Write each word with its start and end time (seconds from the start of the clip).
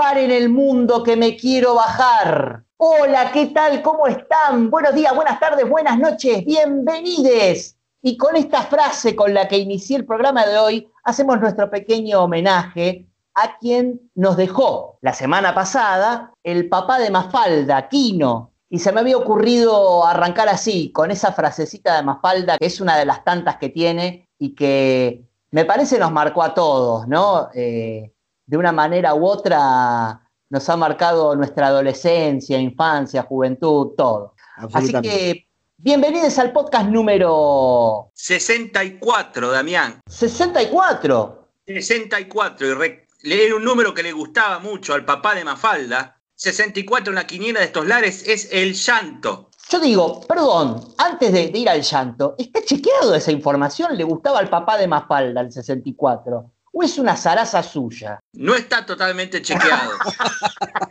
Paren 0.00 0.30
el 0.30 0.48
mundo 0.48 1.02
que 1.02 1.14
me 1.14 1.36
quiero 1.36 1.74
bajar. 1.74 2.64
Hola, 2.78 3.30
¿qué 3.32 3.48
tal? 3.48 3.82
¿Cómo 3.82 4.06
están? 4.06 4.70
Buenos 4.70 4.94
días, 4.94 5.14
buenas 5.14 5.38
tardes, 5.38 5.68
buenas 5.68 5.98
noches, 5.98 6.42
bienvenides. 6.46 7.76
Y 8.00 8.16
con 8.16 8.34
esta 8.34 8.62
frase 8.62 9.14
con 9.14 9.34
la 9.34 9.46
que 9.46 9.58
inicié 9.58 9.98
el 9.98 10.06
programa 10.06 10.46
de 10.46 10.56
hoy, 10.56 10.88
hacemos 11.04 11.38
nuestro 11.38 11.68
pequeño 11.68 12.24
homenaje 12.24 13.08
a 13.34 13.58
quien 13.58 14.10
nos 14.14 14.38
dejó 14.38 14.96
la 15.02 15.12
semana 15.12 15.54
pasada 15.54 16.32
el 16.44 16.70
papá 16.70 16.98
de 16.98 17.10
Mafalda, 17.10 17.86
Quino. 17.90 18.52
Y 18.70 18.78
se 18.78 18.92
me 18.92 19.00
había 19.00 19.18
ocurrido 19.18 20.06
arrancar 20.06 20.48
así, 20.48 20.92
con 20.92 21.10
esa 21.10 21.32
frasecita 21.32 21.96
de 21.96 22.04
Mafalda, 22.04 22.56
que 22.56 22.64
es 22.64 22.80
una 22.80 22.96
de 22.96 23.04
las 23.04 23.22
tantas 23.22 23.58
que 23.58 23.68
tiene 23.68 24.30
y 24.38 24.54
que 24.54 25.28
me 25.50 25.66
parece 25.66 25.98
nos 25.98 26.10
marcó 26.10 26.42
a 26.42 26.54
todos, 26.54 27.06
¿no? 27.06 27.50
Eh, 27.52 28.14
de 28.50 28.56
una 28.56 28.72
manera 28.72 29.14
u 29.14 29.24
otra 29.24 30.20
nos 30.48 30.68
ha 30.68 30.76
marcado 30.76 31.36
nuestra 31.36 31.68
adolescencia, 31.68 32.58
infancia, 32.58 33.22
juventud, 33.22 33.92
todo. 33.96 34.34
Así 34.72 34.92
que 35.00 35.46
bienvenidos 35.76 36.36
al 36.36 36.50
podcast 36.50 36.88
número 36.88 38.10
64, 38.12 39.52
Damián. 39.52 40.00
64. 40.04 41.48
64, 41.64 42.84
y 42.84 43.28
leer 43.28 43.54
un 43.54 43.62
número 43.62 43.94
que 43.94 44.02
le 44.02 44.10
gustaba 44.10 44.58
mucho 44.58 44.94
al 44.94 45.04
papá 45.04 45.36
de 45.36 45.44
Mafalda. 45.44 46.20
64 46.34 47.12
en 47.12 47.14
la 47.14 47.26
quiniela 47.28 47.60
de 47.60 47.66
estos 47.66 47.86
lares 47.86 48.26
es 48.26 48.48
el 48.50 48.74
llanto. 48.74 49.50
Yo 49.68 49.78
digo, 49.78 50.22
perdón, 50.26 50.80
antes 50.98 51.32
de, 51.32 51.50
de 51.50 51.58
ir 51.60 51.68
al 51.68 51.82
llanto, 51.82 52.34
¿está 52.36 52.64
chequeado 52.64 53.14
esa 53.14 53.30
información? 53.30 53.96
¿Le 53.96 54.02
gustaba 54.02 54.40
al 54.40 54.50
papá 54.50 54.76
de 54.76 54.88
Mafalda 54.88 55.40
el 55.40 55.52
64? 55.52 56.50
¿O 56.72 56.82
es 56.82 56.98
una 56.98 57.16
zaraza 57.16 57.62
suya? 57.62 58.20
No 58.32 58.54
está 58.54 58.86
totalmente 58.86 59.42
chequeado. 59.42 59.92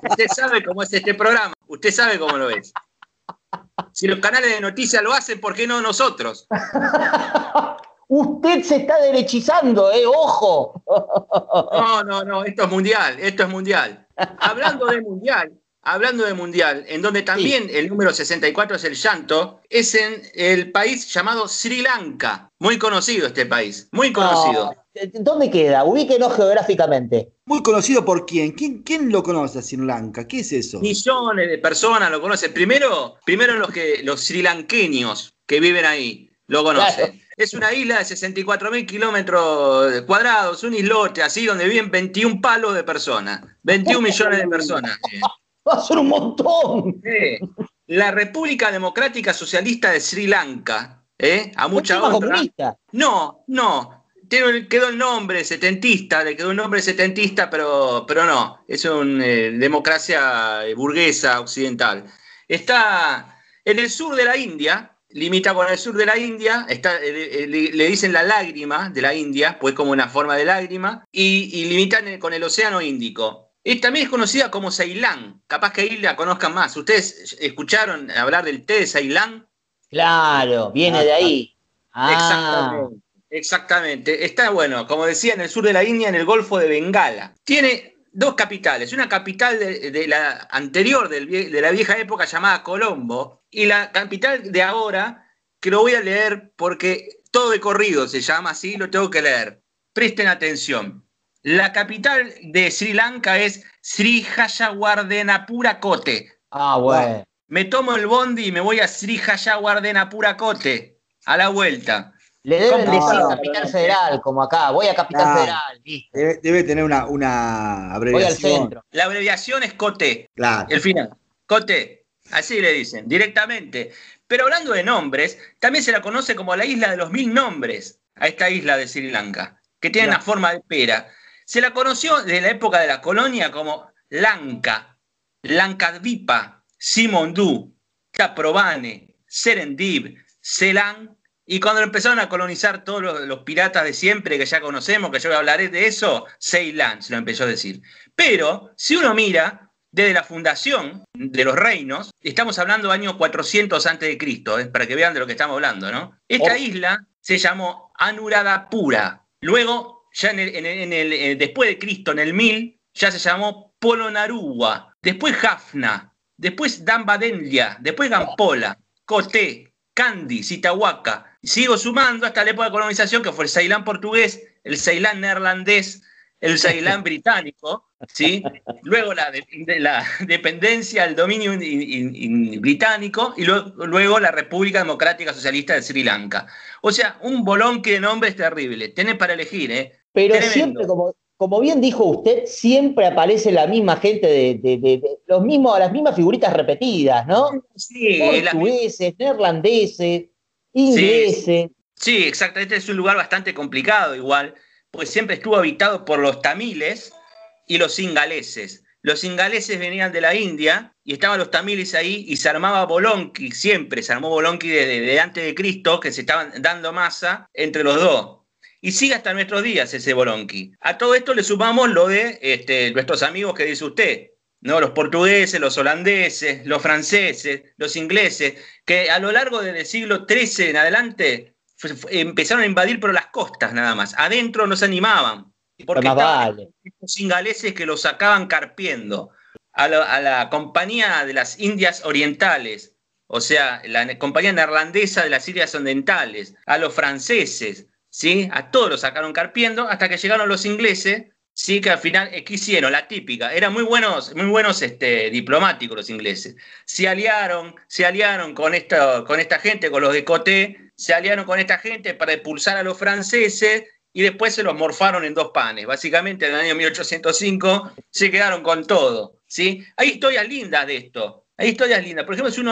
Usted 0.10 0.28
sabe 0.28 0.64
cómo 0.64 0.84
es 0.84 0.92
este 0.92 1.14
programa. 1.14 1.54
Usted 1.68 1.92
sabe 1.92 2.20
cómo 2.20 2.38
lo 2.38 2.50
es. 2.50 2.74
Si 3.94 4.08
los 4.08 4.20
canales 4.20 4.52
de 4.52 4.62
noticias 4.62 5.02
lo 5.02 5.14
hacen, 5.14 5.40
¿por 5.40 5.56
qué 5.56 5.66
no 5.66 5.82
nosotros? 5.82 6.48
Usted 8.10 8.64
se 8.64 8.76
está 8.78 9.00
derechizando, 9.02 9.92
¿eh? 9.92 10.06
¡Ojo! 10.06 10.84
No, 11.72 12.04
no, 12.04 12.24
no, 12.24 12.44
esto 12.44 12.64
es 12.64 12.70
mundial, 12.70 13.18
esto 13.20 13.44
es 13.44 13.50
mundial. 13.50 14.08
Hablando 14.40 14.88
de 14.88 15.02
mundial, 15.02 15.52
hablando 15.84 16.26
de 16.26 16.34
mundial, 16.34 16.86
en 16.88 17.02
donde 17.02 17.22
también 17.22 17.68
el 17.70 17.88
número 17.88 18.12
64 18.12 18.76
es 18.76 18.84
el 18.84 18.96
llanto, 18.96 19.62
es 19.70 19.96
en 19.96 20.24
el 20.34 20.72
país 20.72 21.08
llamado 21.14 21.48
Sri 21.48 21.82
Lanka. 21.82 22.50
Muy 22.60 22.78
conocido 22.78 23.28
este 23.28 23.46
país, 23.46 23.88
muy 23.92 24.12
conocido. 24.12 24.76
¿Dónde 25.14 25.50
queda? 25.52 25.84
Ubíquenos 25.84 26.36
geográficamente. 26.36 27.34
Muy 27.46 27.62
conocido 27.62 28.04
por 28.04 28.26
quién? 28.26 28.52
quién. 28.52 28.82
¿Quién 28.84 29.12
lo 29.12 29.22
conoce 29.22 29.60
a 29.60 29.62
Sri 29.62 29.78
Lanka? 29.78 30.28
¿Qué 30.28 30.40
es 30.40 30.52
eso? 30.52 30.80
Millones 30.80 31.50
de 31.50 31.58
personas 31.60 32.12
lo 32.12 32.22
conocen. 32.22 32.54
Primero, 32.54 33.16
primero 33.26 33.56
los, 33.56 33.72
que, 33.72 34.02
los 34.04 34.22
srilanqueños 34.22 35.34
que 35.46 35.60
viven 35.60 35.86
ahí 35.86 36.30
lo 36.48 36.64
conocen. 36.64 37.22
Es 37.38 37.54
una 37.54 37.72
isla 37.72 38.00
de 38.00 38.06
64 38.06 38.72
mil 38.72 38.86
kilómetros 38.86 40.02
cuadrados, 40.02 40.64
un 40.64 40.74
islote 40.74 41.22
así 41.22 41.46
donde 41.46 41.66
viven 41.66 41.90
21 41.90 42.42
palos 42.42 42.74
de 42.74 42.84
personas. 42.84 43.42
21 43.64 44.02
millones 44.02 44.40
de 44.40 44.48
personas. 44.48 45.00
Va 45.68 45.74
a 45.74 45.82
ser 45.82 46.00
un 46.00 46.08
montón. 46.08 47.02
La 47.88 48.12
República 48.12 48.72
Democrática 48.72 49.34
Socialista 49.34 49.92
de 49.92 50.02
Sri 50.02 50.28
Lanka, 50.28 51.04
¿eh? 51.18 51.52
a 51.56 51.68
mucha 51.68 52.02
honra. 52.04 52.42
No, 52.92 53.44
no, 53.48 53.99
quedó 54.30 54.90
el 54.90 54.98
nombre 54.98 55.44
setentista, 55.44 56.24
le 56.24 56.36
quedó 56.36 56.52
un 56.52 56.58
nombre 56.58 56.82
setentista, 56.82 57.50
pero, 57.50 58.06
pero 58.08 58.26
no, 58.26 58.64
es 58.68 58.86
una 58.86 59.26
eh, 59.26 59.52
democracia 59.52 60.62
burguesa 60.76 61.40
occidental. 61.40 62.06
Está 62.48 63.42
en 63.66 63.80
el 63.80 63.90
sur 63.90 64.16
de 64.16 64.26
la 64.26 64.38
India, 64.38 64.96
limita 65.10 65.54
con 65.54 65.68
el 65.68 65.78
sur 65.78 65.96
de 65.96 66.06
la 66.06 66.18
India, 66.18 66.66
está, 66.70 67.02
eh, 67.04 67.44
eh, 67.44 67.48
le, 67.48 67.88
dicen 67.88 68.14
la 68.14 68.24
lágrima 68.24 68.90
de 68.90 69.02
la 69.02 69.14
India, 69.14 69.58
pues 69.60 69.74
como 69.74 69.92
una 69.92 70.08
forma 70.08 70.36
de 70.36 70.46
lágrima, 70.46 71.06
y, 71.12 71.50
y 71.54 71.66
limitan 71.66 72.20
con 72.20 72.34
el 72.34 72.44
Océano 72.44 72.82
Índico. 72.82 73.50
Y 73.64 73.76
también 73.76 74.06
es 74.06 74.10
conocida 74.10 74.50
como 74.50 74.72
Ceilán, 74.72 75.42
capaz 75.48 75.74
que 75.74 75.82
ahí 75.82 75.98
la 75.98 76.16
conozcan 76.16 76.54
más. 76.54 76.76
¿Ustedes 76.78 77.38
escucharon 77.40 78.10
hablar 78.12 78.46
del 78.46 78.66
té 78.66 78.80
de 78.80 78.88
Ceilán? 78.88 79.48
Claro, 79.90 80.72
viene 80.72 81.04
de 81.04 81.12
ahí. 81.12 81.56
Ah. 81.92 82.14
Exactamente. 82.14 83.09
Exactamente. 83.30 84.26
Está, 84.26 84.50
bueno, 84.50 84.88
como 84.88 85.06
decía, 85.06 85.34
en 85.34 85.42
el 85.42 85.50
sur 85.50 85.64
de 85.64 85.74
la 85.74 85.84
India, 85.84 86.10
en 86.10 86.16
el 86.16 86.26
Golfo 86.26 86.58
de 86.58 86.68
Bengala. 86.68 87.36
Tiene 87.44 87.96
dos 88.12 88.36
capitales. 88.36 88.92
Una 88.94 89.08
capital 89.08 89.60
de, 89.60 90.08
la 90.08 90.48
anterior, 90.52 91.10
de 91.10 91.62
la 91.62 91.72
vieja 91.72 91.98
época 91.98 92.26
llamada 92.26 92.64
Colombo, 92.64 93.44
y 93.52 93.66
la 93.66 93.92
capital 93.92 94.52
de 94.52 94.64
ahora, 94.64 95.28
que 95.60 95.70
lo 95.70 95.82
voy 95.82 95.94
a 95.94 96.02
leer 96.02 96.52
porque 96.56 97.22
todo 97.32 97.52
de 97.52 97.60
corrido 97.60 98.08
se 98.08 98.22
llama 98.22 98.52
así, 98.52 98.78
lo 98.78 98.90
tengo 98.90 99.10
que 99.10 99.22
leer. 99.22 99.62
Presten 99.94 100.28
atención. 100.28 101.06
La 101.42 101.72
capital 101.72 102.34
de 102.42 102.70
Sri 102.70 102.94
Lanka 102.94 103.40
es 103.40 103.64
Sri 103.82 104.26
Kote. 105.80 106.40
Ah, 106.52 106.78
bueno. 106.78 107.24
Me 107.48 107.66
tomo 107.66 107.96
el 107.96 108.08
bondi 108.08 108.48
y 108.48 108.52
me 108.52 108.60
voy 108.60 108.80
a 108.80 108.88
Sri 108.88 109.22
Kote. 110.38 111.00
A 111.26 111.38
la 111.38 111.50
vuelta. 111.50 112.14
Le 112.44 112.60
deben 112.60 112.86
decir 112.86 113.20
Capital 113.30 113.68
Federal, 113.68 114.22
como 114.22 114.42
acá. 114.42 114.72
Voy 114.72 114.88
a 114.88 114.96
Capital 114.96 115.38
Federal. 115.38 115.82
Debe, 116.42 116.64
tener 116.64 116.84
una, 116.84 117.06
una, 117.06 117.94
abreviación. 117.94 118.42
Voy 118.42 118.52
al 118.52 118.62
centro. 118.62 118.86
La 118.92 119.06
abreviación 119.06 119.64
es 119.64 119.74
COTE. 119.74 120.30
Claro. 120.36 120.68
El 120.70 120.80
final. 120.80 121.10
COTE. 121.46 122.06
Así 122.32 122.62
le 122.62 122.74
dicen, 122.74 123.08
directamente. 123.08 123.92
Pero 124.28 124.44
hablando 124.44 124.74
de 124.74 124.84
nombres, 124.84 125.38
también 125.60 125.84
se 125.84 125.92
la 125.92 126.02
conoce 126.02 126.36
como 126.36 126.56
la 126.56 126.66
isla 126.66 126.92
de 126.92 126.98
los 126.98 127.12
mil 127.12 127.34
nombres, 127.34 128.00
a 128.16 128.28
esta 128.28 128.50
isla 128.50 128.78
de 128.78 128.88
Sri 128.88 129.12
Lanka, 129.12 129.60
que 129.80 129.90
tiene 129.90 130.10
una 130.10 130.22
forma 130.22 130.54
de 130.54 130.62
pera. 130.62 131.10
Se 131.46 131.62
la 131.62 131.74
conoció 131.74 132.22
desde 132.22 132.42
la 132.42 132.50
época 132.50 132.80
de 132.80 132.88
la 132.88 133.02
colonia 133.02 133.52
como 133.52 133.92
Lanka, 134.10 134.98
Lankadvipa, 135.42 136.64
Simondu, 136.78 137.76
Caprobane, 138.12 139.16
Serendib, 139.26 140.16
Celan 140.42 141.18
y 141.52 141.60
cuando 141.60 141.82
empezaron 141.82 142.20
a 142.20 142.30
colonizar 142.30 142.84
todos 142.84 143.26
los, 143.26 143.40
piratas 143.40 143.84
de 143.84 143.94
siempre, 143.94 144.38
que 144.38 144.46
ya 144.46 144.62
conocemos, 144.62 145.10
que 145.10 145.18
yo 145.18 145.36
hablaré 145.36 145.70
de 145.70 145.88
eso, 145.88 146.28
Ceilán 146.40 147.02
se 147.02 147.12
lo 147.12 147.18
empezó 147.18 147.44
a 147.44 147.48
decir. 147.48 147.82
Pero 148.16 148.70
si 148.78 148.96
uno 148.96 149.16
mira 149.16 149.72
desde 149.90 150.14
la 150.14 150.24
fundación 150.24 151.04
de 151.12 151.44
los 151.44 151.56
reinos, 151.56 152.12
estamos 152.22 152.60
hablando 152.60 152.92
año 152.92 153.18
400 153.18 153.84
antes 153.88 154.10
de 154.10 154.18
Cristo, 154.20 154.58
para 154.72 154.86
que 154.86 154.94
vean 154.94 155.16
de 155.16 155.22
lo 155.22 155.26
que 155.26 155.32
estamos 155.32 155.56
hablando, 155.56 155.92
¿no? 155.92 156.20
Esta 156.28 156.54
oh. 156.54 156.56
isla 156.56 157.04
se 157.20 157.40
llamó 157.40 157.92
Anuradhapura. 157.98 159.26
Luego, 159.42 160.08
ya 160.14 160.30
en 160.30 160.38
el, 160.40 161.14
eh, 161.14 161.36
después 161.36 161.68
de 161.68 161.80
Cristo, 161.80 162.12
en 162.12 162.20
el 162.20 162.36
1000, 162.36 162.80
ya 162.94 163.10
se 163.10 163.18
llamó 163.18 163.74
Polonarua. 163.80 164.94
Después 165.02 165.36
Jafna. 165.36 166.14
Después 166.38 166.86
Dambadenlia. 166.86 167.76
Después 167.80 168.12
Gampola. 168.12 168.78
Coté. 169.04 169.74
Candy. 169.96 170.44
Sitahuaca 170.44 171.29
sigo 171.42 171.78
sumando 171.78 172.26
hasta 172.26 172.44
la 172.44 172.52
época 172.52 172.66
de 172.66 172.72
colonización, 172.72 173.24
que 173.24 173.32
fue 173.32 173.46
el 173.46 173.50
Ceilán 173.50 173.84
portugués, 173.84 174.44
el 174.64 174.78
Ceilán 174.78 175.22
neerlandés, 175.22 176.04
el 176.42 176.58
Ceilán 176.58 177.04
británico, 177.04 177.90
¿sí? 178.14 178.44
luego 178.84 179.14
la, 179.14 179.32
la 179.80 180.06
dependencia, 180.26 181.06
el 181.06 181.16
dominio 181.16 181.52
británico 182.60 183.34
y 183.38 183.46
luego, 183.46 184.20
la 184.20 184.32
República 184.32 184.80
Democrática 184.80 185.34
Socialista 185.34 185.74
de 185.74 185.82
Sri 185.82 186.04
Lanka. 186.04 186.48
O 186.82 186.92
sea, 186.92 187.18
un 187.22 187.44
bolonque 187.44 187.94
de 187.94 188.00
nombres 188.00 188.36
terrible. 188.36 188.90
Tenés 188.90 189.16
para 189.16 189.34
elegir, 189.34 189.72
¿eh? 189.72 189.94
Pero 190.12 190.42
siempre, 190.42 190.88
como, 190.88 191.14
como 191.38 191.60
bien 191.60 191.80
dijo 191.80 192.04
usted, 192.06 192.46
siempre 192.46 193.06
aparece 193.06 193.52
la 193.52 193.68
misma 193.68 193.98
gente 193.98 194.28
de, 194.28 195.20
los 195.28 195.42
mismos, 195.44 195.78
las 195.78 195.92
mismas 195.92 196.16
figuritas 196.16 196.52
repetidas, 196.54 197.28
¿no? 197.28 197.50
Sí, 197.76 198.20
Portugueses, 198.20 199.14
neerlandeses 199.18 200.24
ingleses. 200.80 201.70
Sí, 201.96 202.24
exactamente, 202.26 202.76
es 202.76 202.88
un 202.88 202.98
lugar 202.98 203.18
bastante 203.18 203.54
complicado 203.54 204.16
igual, 204.16 204.56
pues 204.92 205.10
siempre 205.10 205.36
estuvo 205.36 205.58
habitado 205.58 206.06
por 206.06 206.20
los 206.20 206.42
tamiles 206.42 207.12
y 207.68 207.78
los 207.78 207.94
singaleses. 207.94 208.84
Los 209.02 209.22
singaleses 209.22 209.80
venían 209.80 210.12
de 210.12 210.22
la 210.22 210.36
India 210.36 210.94
y 211.04 211.14
estaban 211.14 211.40
los 211.40 211.52
tamiles 211.52 211.96
ahí 211.96 212.26
y 212.28 212.38
se 212.38 212.50
armaba 212.50 212.86
Bolonqui, 212.86 213.52
siempre 213.52 214.04
se 214.04 214.12
armó 214.12 214.30
Bolonqui 214.30 214.68
desde, 214.68 215.20
antes 215.20 215.44
de 215.44 215.56
Cristo, 215.56 216.00
que 216.00 216.12
se 216.12 216.22
estaban 216.22 216.62
dando 216.62 216.92
masa 216.92 217.50
entre 217.54 217.84
los 217.84 217.96
dos. 217.96 218.40
Y 218.82 218.92
sigue 218.92 219.16
hasta 219.16 219.34
nuestros 219.34 219.64
días 219.64 219.94
ese 219.94 220.14
Bolonqui. 220.14 220.72
A 220.82 220.98
todo 220.98 221.16
esto 221.16 221.34
le 221.34 221.44
sumamos 221.44 221.90
lo 221.90 222.08
de 222.08 222.40
este, 222.42 222.92
nuestros 222.92 223.24
amigos 223.24 223.54
que 223.54 223.66
dice 223.66 223.86
usted, 223.86 224.32
¿no? 224.62 224.80
Los 224.80 224.92
portugueses, 224.92 225.60
los 225.60 225.78
holandeses, 225.78 226.66
los 226.66 226.82
franceses, 226.82 227.64
los 227.78 227.96
ingleses, 227.96 228.56
que 228.86 229.10
a 229.10 229.20
lo 229.20 229.32
largo 229.32 229.62
del 229.62 229.86
siglo 229.86 230.26
XIII 230.28 230.70
en 230.70 230.78
adelante 230.78 231.56
empezaron 232.10 232.64
a 232.64 232.68
invadir 232.68 233.00
por 233.00 233.14
las 233.14 233.28
costas 233.28 233.74
nada 233.74 233.96
más. 233.96 234.14
Adentro 234.18 234.68
no 234.68 234.76
se 234.76 234.86
animaban. 234.86 235.54
Porque 235.86 236.08
estaban 236.08 236.58
los 237.00 237.20
ingaleses 237.20 237.74
que 237.74 237.86
lo 237.86 237.96
sacaban 237.96 238.48
carpiendo. 238.48 239.32
A, 239.72 239.86
a, 239.86 240.20
la 240.20 240.50
compañía 240.50 241.26
de 241.26 241.32
las 241.32 241.58
Indias 241.58 242.04
Orientales, 242.04 242.96
o 243.28 243.40
sea, 243.40 243.82
la 243.86 244.18
compañía 244.18 244.52
neerlandesa 244.52 245.24
de 245.24 245.30
las 245.30 245.48
Indias 245.48 245.74
Orientales, 245.74 246.56
a 246.66 246.78
los 246.78 246.94
franceses, 246.94 247.88
¿sí? 248.10 248.50
A 248.52 248.72
todos 248.72 248.90
los 248.90 249.02
sacaron 249.02 249.32
carpiendo 249.32 249.88
hasta 249.88 250.10
que 250.10 250.18
llegaron 250.18 250.50
los 250.50 250.66
ingleses 250.66 251.28
Sí, 251.62 251.82
que 251.82 251.90
al 251.90 252.00
final, 252.00 252.30
eh, 252.34 252.46
¿qué 252.46 252.54
hicieron? 252.54 252.94
La 252.94 253.06
típica. 253.06 253.54
Eran 253.54 253.74
muy 253.74 253.84
buenos, 253.84 254.34
muy 254.34 254.46
buenos 254.46 254.82
este, 254.82 255.30
diplomáticos 255.30 255.98
los 255.98 256.10
ingleses. 256.10 256.56
Se 256.86 257.06
aliaron, 257.06 257.76
se 257.88 258.06
aliaron 258.06 258.56
con, 258.56 258.74
esta, 258.74 259.26
con 259.26 259.42
esta 259.42 259.60
gente, 259.60 259.92
con 259.92 260.02
los 260.02 260.14
de 260.14 260.24
Coté, 260.24 260.92
se 260.96 261.14
aliaron 261.14 261.44
con 261.44 261.60
esta 261.60 261.78
gente 261.78 262.14
para 262.14 262.32
expulsar 262.32 262.78
a 262.78 262.84
los 262.84 262.98
franceses 262.98 263.84
y 264.14 264.22
después 264.22 264.56
se 264.56 264.64
los 264.64 264.74
morfaron 264.74 265.26
en 265.26 265.34
dos 265.34 265.52
panes. 265.54 265.86
Básicamente, 265.86 266.48
en 266.48 266.54
el 266.54 266.62
año 266.62 266.76
1805 266.76 267.92
se 268.10 268.32
quedaron 268.32 268.64
con 268.64 268.88
todo. 268.88 269.42
¿sí? 269.46 269.84
Hay 269.98 270.12
historias 270.12 270.48
lindas 270.48 270.88
de 270.88 270.96
esto. 270.96 271.46
Hay 271.58 271.70
historias 271.72 272.02
lindas. 272.02 272.24
Por 272.24 272.36
ejemplo, 272.36 272.54
si 272.54 272.62
uno 272.62 272.72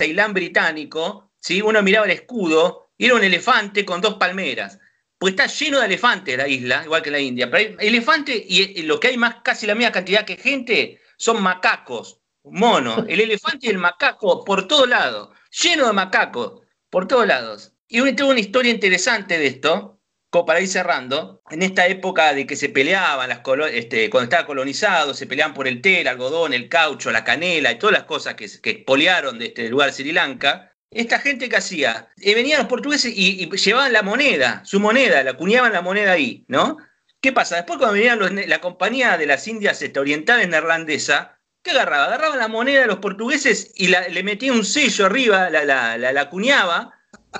Ceilán 0.00 0.34
británico, 0.34 1.32
¿sí? 1.40 1.60
uno 1.62 1.82
miraba 1.82 2.06
el 2.06 2.12
escudo 2.12 2.90
era 2.96 3.14
un 3.14 3.24
elefante 3.24 3.84
con 3.84 4.00
dos 4.00 4.14
palmeras 4.16 4.78
pues 5.20 5.32
está 5.34 5.46
lleno 5.48 5.80
de 5.80 5.86
elefantes 5.86 6.38
la 6.38 6.48
isla, 6.48 6.80
igual 6.82 7.02
que 7.02 7.10
la 7.10 7.20
India. 7.20 7.50
Pero 7.50 7.76
hay 7.78 7.88
elefantes 7.88 8.42
y 8.48 8.82
lo 8.84 8.98
que 8.98 9.08
hay 9.08 9.18
más, 9.18 9.36
casi 9.44 9.66
la 9.66 9.74
misma 9.74 9.92
cantidad 9.92 10.24
que 10.24 10.38
gente, 10.38 10.98
son 11.18 11.42
macacos, 11.42 12.22
monos. 12.42 13.04
El 13.06 13.20
elefante 13.20 13.66
y 13.66 13.68
el 13.70 13.76
macaco 13.76 14.42
por 14.46 14.66
todos 14.66 14.88
lados, 14.88 15.28
lleno 15.50 15.88
de 15.88 15.92
macacos, 15.92 16.62
por 16.88 17.06
todos 17.06 17.26
lados. 17.26 17.74
Y 17.86 18.00
tengo 18.14 18.30
una 18.30 18.40
historia 18.40 18.72
interesante 18.72 19.36
de 19.36 19.46
esto, 19.46 20.00
como 20.30 20.46
para 20.46 20.62
ir 20.62 20.68
cerrando. 20.68 21.42
En 21.50 21.60
esta 21.62 21.86
época 21.86 22.32
de 22.32 22.46
que 22.46 22.56
se 22.56 22.70
peleaban, 22.70 23.28
las 23.28 23.42
este, 23.74 24.08
cuando 24.08 24.24
estaba 24.24 24.46
colonizado, 24.46 25.12
se 25.12 25.26
peleaban 25.26 25.52
por 25.52 25.68
el 25.68 25.82
té, 25.82 26.00
el 26.00 26.08
algodón, 26.08 26.54
el 26.54 26.70
caucho, 26.70 27.12
la 27.12 27.24
canela 27.24 27.72
y 27.72 27.78
todas 27.78 27.92
las 27.92 28.04
cosas 28.04 28.36
que, 28.36 28.48
que 28.62 28.70
expoliaron 28.70 29.38
de 29.38 29.48
este 29.48 29.68
lugar 29.68 29.92
Sri 29.92 30.12
Lanka 30.12 30.69
esta 30.90 31.20
gente 31.20 31.48
que 31.48 31.56
hacía, 31.56 32.08
eh, 32.20 32.34
venían 32.34 32.58
los 32.58 32.68
portugueses 32.68 33.12
y, 33.14 33.48
llevaban 33.48 33.92
la 33.92 34.02
moneda, 34.02 34.62
su 34.64 34.80
moneda, 34.80 35.22
la 35.22 35.34
cuñaban 35.34 35.72
la 35.72 35.82
moneda 35.82 36.12
ahí, 36.12 36.44
¿no? 36.48 36.78
¿Qué 37.20 37.32
pasa? 37.32 37.56
Después 37.56 37.78
cuando 37.78 37.94
venían 37.94 38.48
la 38.48 38.60
compañía 38.60 39.16
de 39.16 39.26
las 39.26 39.46
Indias 39.46 39.82
este, 39.82 40.00
orientales 40.00 40.48
neerlandesa, 40.48 41.38
¿qué 41.62 41.72
agarraba? 41.72 42.06
Agarraban 42.06 42.38
la 42.38 42.48
moneda 42.48 42.80
de 42.80 42.86
los 42.86 42.98
portugueses 42.98 43.72
y 43.76 43.88
le 43.88 44.22
metían 44.22 44.56
un 44.56 44.64
sello 44.64 45.06
arriba, 45.06 45.50
la, 45.50 45.64
la, 45.98 46.30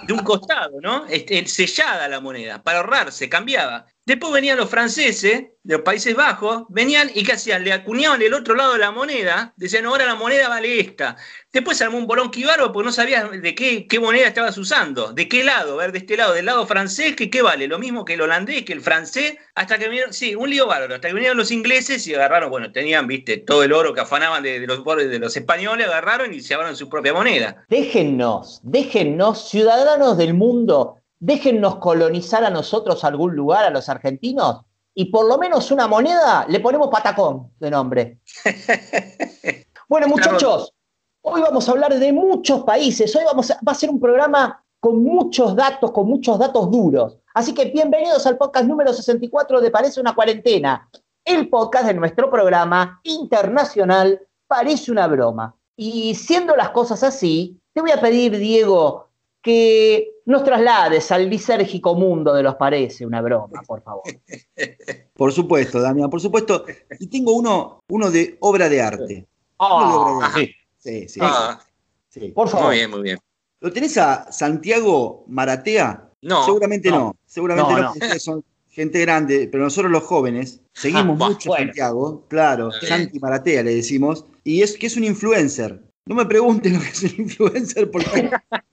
de 0.06 0.12
un 0.12 0.20
costado, 0.20 0.81
¿no? 0.81 1.06
Este, 1.06 1.44
sellada 1.47 2.06
la 2.08 2.20
moneda, 2.20 2.62
para 2.62 2.81
ahorrarse, 2.81 3.29
cambiaba. 3.29 3.87
Después 4.11 4.33
venían 4.33 4.59
los 4.59 4.69
franceses 4.69 5.45
de 5.62 5.75
los 5.75 5.83
Países 5.83 6.17
Bajos, 6.17 6.65
venían 6.69 7.12
y 7.15 7.23
¿qué 7.23 7.35
hacían? 7.35 7.62
Le 7.62 7.73
acuñaban 7.73 8.21
el 8.21 8.35
otro 8.35 8.57
lado 8.57 8.73
de 8.73 8.81
la 8.81 8.91
moneda, 8.91 9.55
decían, 9.57 9.87
ahora 9.87 10.05
la 10.05 10.17
moneda 10.17 10.49
vale 10.49 10.81
esta. 10.81 11.17
Después 11.53 11.79
se 11.79 11.85
armó 11.85 11.99
un 11.99 12.09
bolón 12.09 12.33
quibarro 12.33 12.73
porque 12.73 12.87
no 12.87 12.93
sabías 12.93 13.31
de 13.31 13.55
qué, 13.55 13.87
qué, 13.87 14.01
moneda 14.01 14.27
estabas 14.27 14.59
usando, 14.59 15.12
de 15.12 15.29
qué 15.29 15.45
lado, 15.45 15.77
ver 15.77 15.93
de 15.93 15.99
este 15.99 16.17
lado, 16.17 16.33
del 16.33 16.47
lado 16.47 16.67
francés, 16.67 17.15
que 17.15 17.31
qué 17.31 17.41
vale, 17.41 17.69
lo 17.69 17.79
mismo 17.79 18.05
que 18.05 18.15
el 18.15 18.23
holandés, 18.23 18.65
que 18.65 18.73
el 18.73 18.81
francés, 18.81 19.37
hasta 19.55 19.79
que 19.79 19.89
vinieron, 19.89 20.12
sí, 20.12 20.35
un 20.35 20.51
lío 20.51 20.67
bárbaro, 20.67 20.97
hasta 20.97 21.07
que 21.07 21.15
vinieron 21.15 21.39
los 21.39 21.53
ingleses 21.53 22.05
y 22.09 22.15
agarraron, 22.15 22.51
bueno, 22.51 22.73
tenían, 22.73 23.07
viste, 23.07 23.37
todo 23.37 23.62
el 23.62 23.73
oro 23.73 23.95
que 23.95 24.01
afanaban 24.01 24.43
de, 24.43 24.59
los 24.67 24.85
de 24.85 25.19
los 25.21 25.37
españoles, 25.37 25.87
agarraron 25.87 26.35
y 26.35 26.41
se 26.41 26.49
llevaron 26.49 26.75
su 26.75 26.89
propia 26.89 27.12
moneda. 27.12 27.65
Déjennos, 27.69 28.59
déjennos, 28.65 29.51
ciudadanos 29.51 30.19
del 30.19 30.35
mundo, 30.35 31.00
déjennos 31.20 31.76
colonizar 31.76 32.44
a 32.44 32.50
nosotros 32.50 33.05
algún 33.05 33.37
lugar, 33.37 33.64
a 33.64 33.70
los 33.70 33.88
argentinos, 33.88 34.62
y 34.94 35.05
por 35.06 35.26
lo 35.26 35.38
menos 35.38 35.70
una 35.70 35.87
moneda 35.87 36.46
le 36.49 36.58
ponemos 36.61 36.88
patacón 36.88 37.52
de 37.61 37.70
nombre. 37.70 38.19
bueno, 39.88 40.08
muchachos, 40.08 40.75
hoy 41.20 41.43
vamos 41.43 41.69
a 41.69 41.72
hablar 41.72 41.96
de 41.96 42.12
muchos 42.12 42.64
países, 42.64 43.14
hoy 43.14 43.22
vamos 43.25 43.50
va 43.50 43.72
a 43.72 43.75
ser 43.75 43.90
un 43.90 44.00
programa 44.00 44.64
con 44.81 45.05
muchos 45.05 45.55
datos, 45.55 45.93
con 45.93 46.08
muchos 46.08 46.38
datos 46.38 46.70
duros. 46.70 47.19
Así 47.34 47.55
que 47.55 47.66
bienvenidos 47.66 48.26
al 48.26 48.38
podcast 48.38 48.66
número 48.66 48.93
64 48.93 49.61
de 49.61 49.70
Parece 49.70 50.00
una 50.00 50.14
cuarentena, 50.14 50.90
el 51.25 51.49
podcast 51.49 51.87
de 51.87 51.94
nuestro 51.94 52.31
programa 52.31 53.00
internacional 53.05 54.20
Parece 54.49 54.90
una 54.90 55.06
broma. 55.06 55.55
Y 55.76 56.16
siendo 56.16 56.56
las 56.56 56.70
cosas 56.70 57.05
así, 57.05 57.61
te 57.73 57.81
voy 57.81 57.93
a 57.93 58.00
pedir, 58.00 58.37
Diego, 58.37 59.11
que 59.43 60.10
nos 60.26 60.44
traslades 60.44 61.11
al 61.12 61.28
lisérgico 61.28 61.94
mundo 61.94 62.34
de 62.34 62.43
los 62.43 62.55
parece, 62.56 63.06
una 63.06 63.20
broma, 63.20 63.62
por 63.67 63.82
favor. 63.82 64.05
Por 65.14 65.32
supuesto, 65.32 65.82
Damián, 65.82 66.08
por 66.08 66.20
supuesto. 66.20 66.64
Y 66.99 67.06
tengo 67.08 67.34
uno, 67.34 67.82
uno 67.88 68.11
de 68.11 68.38
obra 68.40 68.70
de 68.70 68.81
arte. 68.81 69.26
Ah, 69.58 70.32
sí. 70.34 70.50
Sí, 70.78 71.08
sí. 71.08 71.20
Ah. 71.22 71.61
sí. 72.08 72.32
Por 72.32 72.49
favor. 72.49 72.69
Muy 72.69 72.76
bien, 72.76 72.90
muy 72.90 73.02
bien. 73.02 73.19
¿Lo 73.61 73.70
tenés 73.70 73.99
a 73.99 74.32
Santiago 74.32 75.25
Maratea? 75.28 76.08
No. 76.23 76.44
Seguramente 76.46 76.90
no. 76.90 77.14
Seguramente 77.26 77.75
no, 77.75 77.93
Ustedes 77.93 78.23
son 78.23 78.43
gente 78.70 79.00
grande, 79.00 79.49
pero 79.52 79.64
nosotros 79.64 79.93
los 79.93 80.05
jóvenes 80.05 80.61
seguimos 80.73 81.20
ah, 81.20 81.28
mucho 81.28 81.55
a 81.55 81.58
Santiago. 81.58 82.25
Claro, 82.28 82.70
Santi 82.73 83.19
Maratea 83.19 83.62
le 83.62 83.75
decimos. 83.75 84.25
Y 84.43 84.62
es 84.62 84.78
que 84.78 84.87
es 84.87 84.96
un 84.96 85.05
influencer. 85.05 85.82
No 86.06 86.14
me 86.14 86.25
pregunten 86.25 86.75
lo 86.75 86.81
que 86.81 86.88
es 86.88 87.02
un 87.02 87.25
influencer 87.25 87.90
porque 87.90 88.31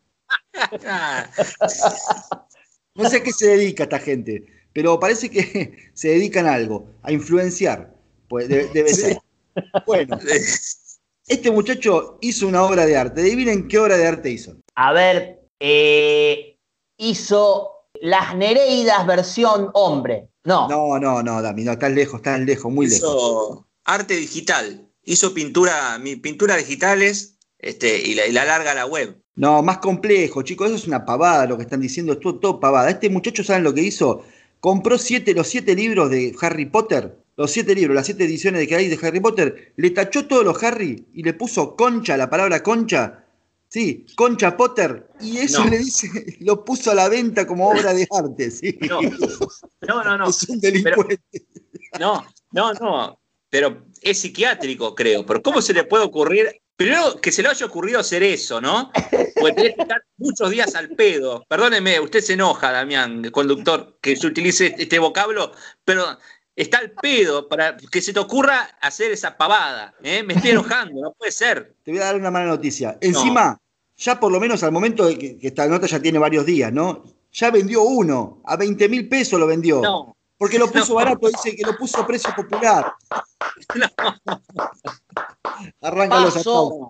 no 2.96 3.10
sé 3.10 3.18
a 3.18 3.24
qué 3.24 3.32
se 3.32 3.48
dedica 3.48 3.84
esta 3.84 4.00
gente, 4.00 4.46
pero 4.74 5.00
parece 5.00 5.30
que 5.30 5.90
se 5.94 6.10
dedican 6.10 6.46
a 6.46 6.54
algo, 6.54 6.88
a 7.04 7.12
influenciar. 7.12 7.94
Pues 8.28 8.50
debe, 8.50 8.94
ser. 8.94 9.18
Bueno, 9.86 10.20
este 11.28 11.52
muchacho 11.52 12.18
hizo 12.22 12.48
una 12.48 12.64
obra 12.64 12.86
de 12.86 12.98
arte. 12.98 13.22
Adivinen 13.22 13.68
qué 13.68 13.80
obra 13.80 13.98
de 13.98 14.06
arte 14.06 14.30
hizo. 14.30 14.58
A 14.76 14.92
ver, 14.92 15.42
eh, 15.60 16.58
hizo 16.98 17.72
Las 18.02 18.36
Nereidas 18.36 19.08
versión 19.08 19.70
hombre. 19.74 20.30
No. 20.44 20.68
No, 20.68 21.00
no, 21.00 21.24
no, 21.24 21.42
Dami, 21.42 21.64
no, 21.64 21.74
estás 21.74 21.92
lejos, 21.92 22.18
estás 22.18 22.40
lejos, 22.42 22.72
muy 22.72 22.88
lejos. 22.88 23.00
Hizo 23.00 23.68
arte 23.86 24.16
digital. 24.16 24.86
Hizo 25.04 25.34
pintura, 25.34 25.98
pinturas 26.22 26.58
digitales 26.58 27.37
este, 27.60 28.00
y, 28.00 28.14
la, 28.14 28.28
y 28.28 28.32
la 28.32 28.46
larga 28.46 28.74
la 28.74 28.86
web. 28.86 29.18
No, 29.36 29.62
más 29.62 29.78
complejo, 29.78 30.42
chicos, 30.42 30.68
eso 30.68 30.76
es 30.76 30.88
una 30.88 31.06
pavada 31.06 31.46
lo 31.46 31.58
que 31.58 31.64
están 31.64 31.82
diciendo, 31.82 32.14
es 32.14 32.20
todo, 32.20 32.60
pavada. 32.60 32.90
Este 32.90 33.10
muchacho, 33.10 33.44
¿saben 33.44 33.64
lo 33.64 33.74
que 33.74 33.82
hizo? 33.82 34.24
Compró 34.60 34.98
siete, 34.98 35.34
los 35.34 35.48
siete 35.48 35.76
libros 35.76 36.10
de 36.10 36.36
Harry 36.42 36.66
Potter, 36.66 37.16
los 37.36 37.52
siete 37.52 37.76
libros, 37.76 37.96
las 37.96 38.08
siete 38.08 38.26
ediciones 38.26 38.60
de 38.60 38.68
que 38.68 38.76
hay 38.76 38.88
de 38.88 39.00
Harry 39.08 39.20
Potter, 39.20 39.74
le 39.76 39.92
tachó 39.92 40.26
todos 40.26 40.44
los 40.44 40.62
Harry 40.64 41.06
y 41.14 41.22
le 41.22 41.34
puso 41.34 41.76
concha, 41.76 42.18
la 42.18 42.30
palabra 42.30 42.64
concha, 42.64 43.24
sí, 43.70 44.08
concha 44.16 44.58
Potter, 44.58 45.08
y 45.22 45.38
eso 45.38 45.64
le 45.66 45.78
dice, 45.78 46.10
lo 46.40 46.66
puso 46.66 46.90
a 46.90 46.96
la 46.96 47.08
venta 47.08 47.46
como 47.46 47.70
obra 47.70 47.94
de 47.94 48.08
arte, 48.10 48.50
sí. 48.50 48.80
No, 49.88 50.04
no, 50.04 50.18
no. 50.18 50.30
Es 50.30 50.50
un 50.50 50.60
delincuente. 50.60 51.20
no, 52.00 52.26
no, 52.52 52.74
no, 52.74 53.20
pero 53.52 53.86
es 54.02 54.18
psiquiátrico, 54.18 54.96
creo, 54.96 55.24
pero 55.28 55.44
¿cómo 55.44 55.62
se 55.62 55.74
le 55.74 55.84
puede 55.84 56.06
ocurrir 56.06 56.60
Primero, 56.78 57.20
que 57.20 57.32
se 57.32 57.42
le 57.42 57.50
haya 57.50 57.66
ocurrido 57.66 58.00
hacer 58.00 58.22
eso, 58.22 58.62
¿no? 58.62 58.92
Porque 59.40 59.54
tenés 59.54 59.76
que 59.76 59.82
estar 59.82 60.04
muchos 60.18 60.52
días 60.52 60.76
al 60.76 60.90
pedo. 60.90 61.44
Perdóneme, 61.50 62.00
usted 62.00 62.22
se 62.22 62.34
enoja, 62.34 62.72
Damián, 62.72 63.32
conductor, 63.32 63.98
que 64.00 64.16
se 64.16 64.28
utilice 64.28 64.76
este 64.78 65.00
vocablo, 65.00 65.52
pero 65.84 66.06
está 66.56 66.78
al 66.78 66.92
pedo 66.92 67.50
para 67.50 67.76
que 67.78 68.00
se 68.00 68.14
te 68.14 68.20
ocurra 68.20 68.78
hacer 68.80 69.12
esa 69.12 69.36
pavada. 69.36 69.96
¿eh? 70.04 70.22
Me 70.22 70.36
estoy 70.36 70.52
enojando, 70.52 71.02
no 71.02 71.14
puede 71.14 71.32
ser. 71.32 71.74
Te 71.82 71.90
voy 71.90 72.00
a 72.00 72.06
dar 72.06 72.16
una 72.16 72.30
mala 72.30 72.46
noticia. 72.46 72.96
Encima, 73.02 73.58
ya 73.98 74.20
por 74.20 74.32
lo 74.32 74.40
menos 74.40 74.62
al 74.62 74.72
momento 74.72 75.08
de 75.08 75.18
que, 75.18 75.40
que, 75.40 75.48
esta 75.48 75.68
nota 75.68 75.88
ya 75.88 76.00
tiene 76.00 76.20
varios 76.20 76.46
días, 76.46 76.72
¿no? 76.72 77.04
Ya 77.32 77.50
vendió 77.50 77.82
uno, 77.82 78.44
a 78.46 78.56
20 78.56 78.88
mil 78.88 79.10
pesos 79.10 79.40
lo 79.40 79.48
vendió. 79.48 79.82
No. 79.82 80.17
Porque 80.38 80.60
lo 80.60 80.68
puso 80.72 80.96
barato, 80.96 81.28
dice 81.28 81.56
que 81.56 81.64
lo 81.64 81.76
puso 81.78 82.02
a 82.02 82.08
precio 82.08 82.34
popular. 82.36 82.94
No. 83.76 83.88
Arranca 85.82 86.24
paso, 86.26 86.88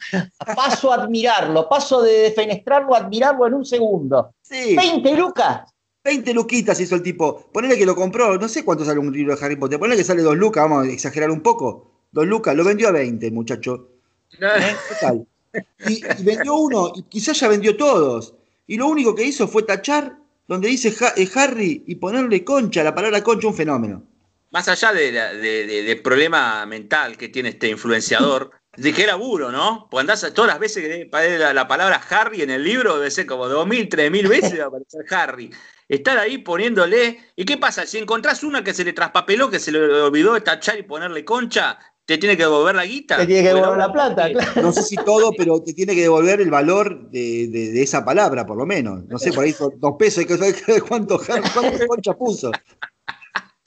paso 0.56 0.92
a 0.92 0.96
admirarlo, 0.96 1.70
paso 1.70 2.02
de 2.02 2.24
defenestrarlo 2.24 2.94
a 2.94 3.00
admirarlo 3.00 3.48
en 3.48 3.54
un 3.54 3.66
segundo. 3.66 4.34
Sí. 4.42 4.76
20 4.76 5.16
lucas. 5.16 5.62
20 6.04 6.34
luquitas 6.34 6.80
hizo 6.80 6.96
el 6.96 7.02
tipo. 7.02 7.50
Ponele 7.52 7.78
que 7.78 7.86
lo 7.86 7.96
compró, 7.96 8.38
no 8.38 8.48
sé 8.48 8.66
cuánto 8.66 8.84
sale 8.84 9.00
un 9.00 9.12
libro 9.12 9.36
de 9.36 9.46
Harry 9.46 9.56
Potter. 9.56 9.80
Ponele 9.80 9.98
que 9.98 10.04
sale 10.04 10.22
2 10.22 10.36
lucas, 10.36 10.64
vamos 10.64 10.86
a 10.86 10.92
exagerar 10.92 11.32
un 11.32 11.42
poco. 11.42 11.92
2 12.12 12.26
lucas, 12.28 12.56
lo 12.56 12.64
vendió 12.64 12.90
a 12.90 12.92
20, 12.92 13.32
muchacho. 13.32 13.90
¿Eh? 14.40 15.26
Y, 15.88 15.94
y, 16.06 16.24
vendió 16.24 16.56
uno, 16.56 16.92
y 16.96 17.04
quizás 17.04 17.40
ya 17.40 17.48
vendió 17.48 17.76
todos. 17.78 18.36
Y 18.68 18.78
lo 18.78 18.88
único 18.88 19.16
que 19.16 19.24
hizo 19.24 19.48
fue 19.48 19.64
tachar 19.64 20.18
donde 20.48 20.70
dice 20.70 20.94
eh, 21.16 21.30
Harry 21.36 21.84
y 21.86 21.96
ponerle 21.96 22.44
concha, 22.44 22.84
la 22.84 22.96
palabra 22.96 23.24
concha, 23.24 23.48
un 23.48 23.56
fenómeno. 23.56 24.04
Más 24.52 24.68
allá 24.68 24.94
del 24.94 25.14
de, 25.14 26.02
problema 26.04 26.66
mental 26.66 27.18
que 27.18 27.30
tiene 27.30 27.50
este 27.50 27.70
influenciador, 27.70 28.52
Dije 28.78 29.08
laburo, 29.08 29.52
¿no? 29.52 29.88
Pues 29.90 30.02
andás 30.02 30.32
todas 30.36 30.52
las 30.52 30.60
veces 30.60 30.84
que 30.84 31.08
aparece 31.08 31.40
la, 31.40 31.52
la, 31.52 31.68
palabra 31.68 32.00
Harry 32.12 32.44
en 32.44 32.52
el 32.52 32.64
libro, 32.64 32.98
debe 32.98 33.10
ser 33.10 33.26
como 33.26 33.48
dos 33.48 33.66
mil, 33.66 33.90
tres 33.90 34.12
mil 34.12 34.28
veces 34.28 34.60
va 34.60 34.66
a 34.66 34.68
aparecer 34.68 35.04
Harry. 35.10 35.50
Estar 35.90 36.20
ahí 36.20 36.38
poniéndole. 36.38 37.20
¿Y 37.36 37.44
qué 37.44 37.58
pasa? 37.58 37.88
Si 37.88 37.98
encontrás 37.98 38.44
una 38.44 38.64
que 38.64 38.76
se 38.76 38.86
le 38.86 38.94
traspapeló, 38.94 39.50
que 39.50 39.58
se 39.58 39.72
le 39.72 39.80
olvidó 39.80 40.40
tachar 40.44 40.78
y 40.78 40.84
ponerle 40.84 41.26
concha, 41.26 41.80
¿te 42.08 42.18
tiene 42.18 42.38
que 42.38 42.44
devolver 42.44 42.74
la 42.74 42.86
guita? 42.86 43.18
Te 43.18 43.28
tiene 43.28 43.44
que 43.44 43.54
devolver 43.54 43.78
la 43.78 43.92
plata, 43.92 44.32
claro. 44.32 44.62
No 44.62 44.72
sé 44.72 44.82
si 44.82 44.96
todo, 44.96 45.32
pero 45.38 45.62
te 45.66 45.74
tiene 45.74 45.94
que 45.94 46.04
devolver 46.04 46.40
el 46.40 46.50
valor 46.50 47.12
de, 47.12 47.50
de, 47.50 47.72
de 47.72 47.84
esa 47.84 48.06
palabra, 48.06 48.46
por 48.46 48.58
lo 48.58 48.66
menos. 48.66 49.04
No 49.08 49.20
sé, 49.20 49.34
por 49.34 49.44
ahí 49.44 49.54
dos 49.78 49.96
pesos, 50.00 50.20
hay 50.20 50.26
que 50.26 50.38
saber 50.38 50.84
cuánto, 50.88 51.20
cuánto 51.20 51.88
concha 51.88 52.14
puso. 52.14 52.52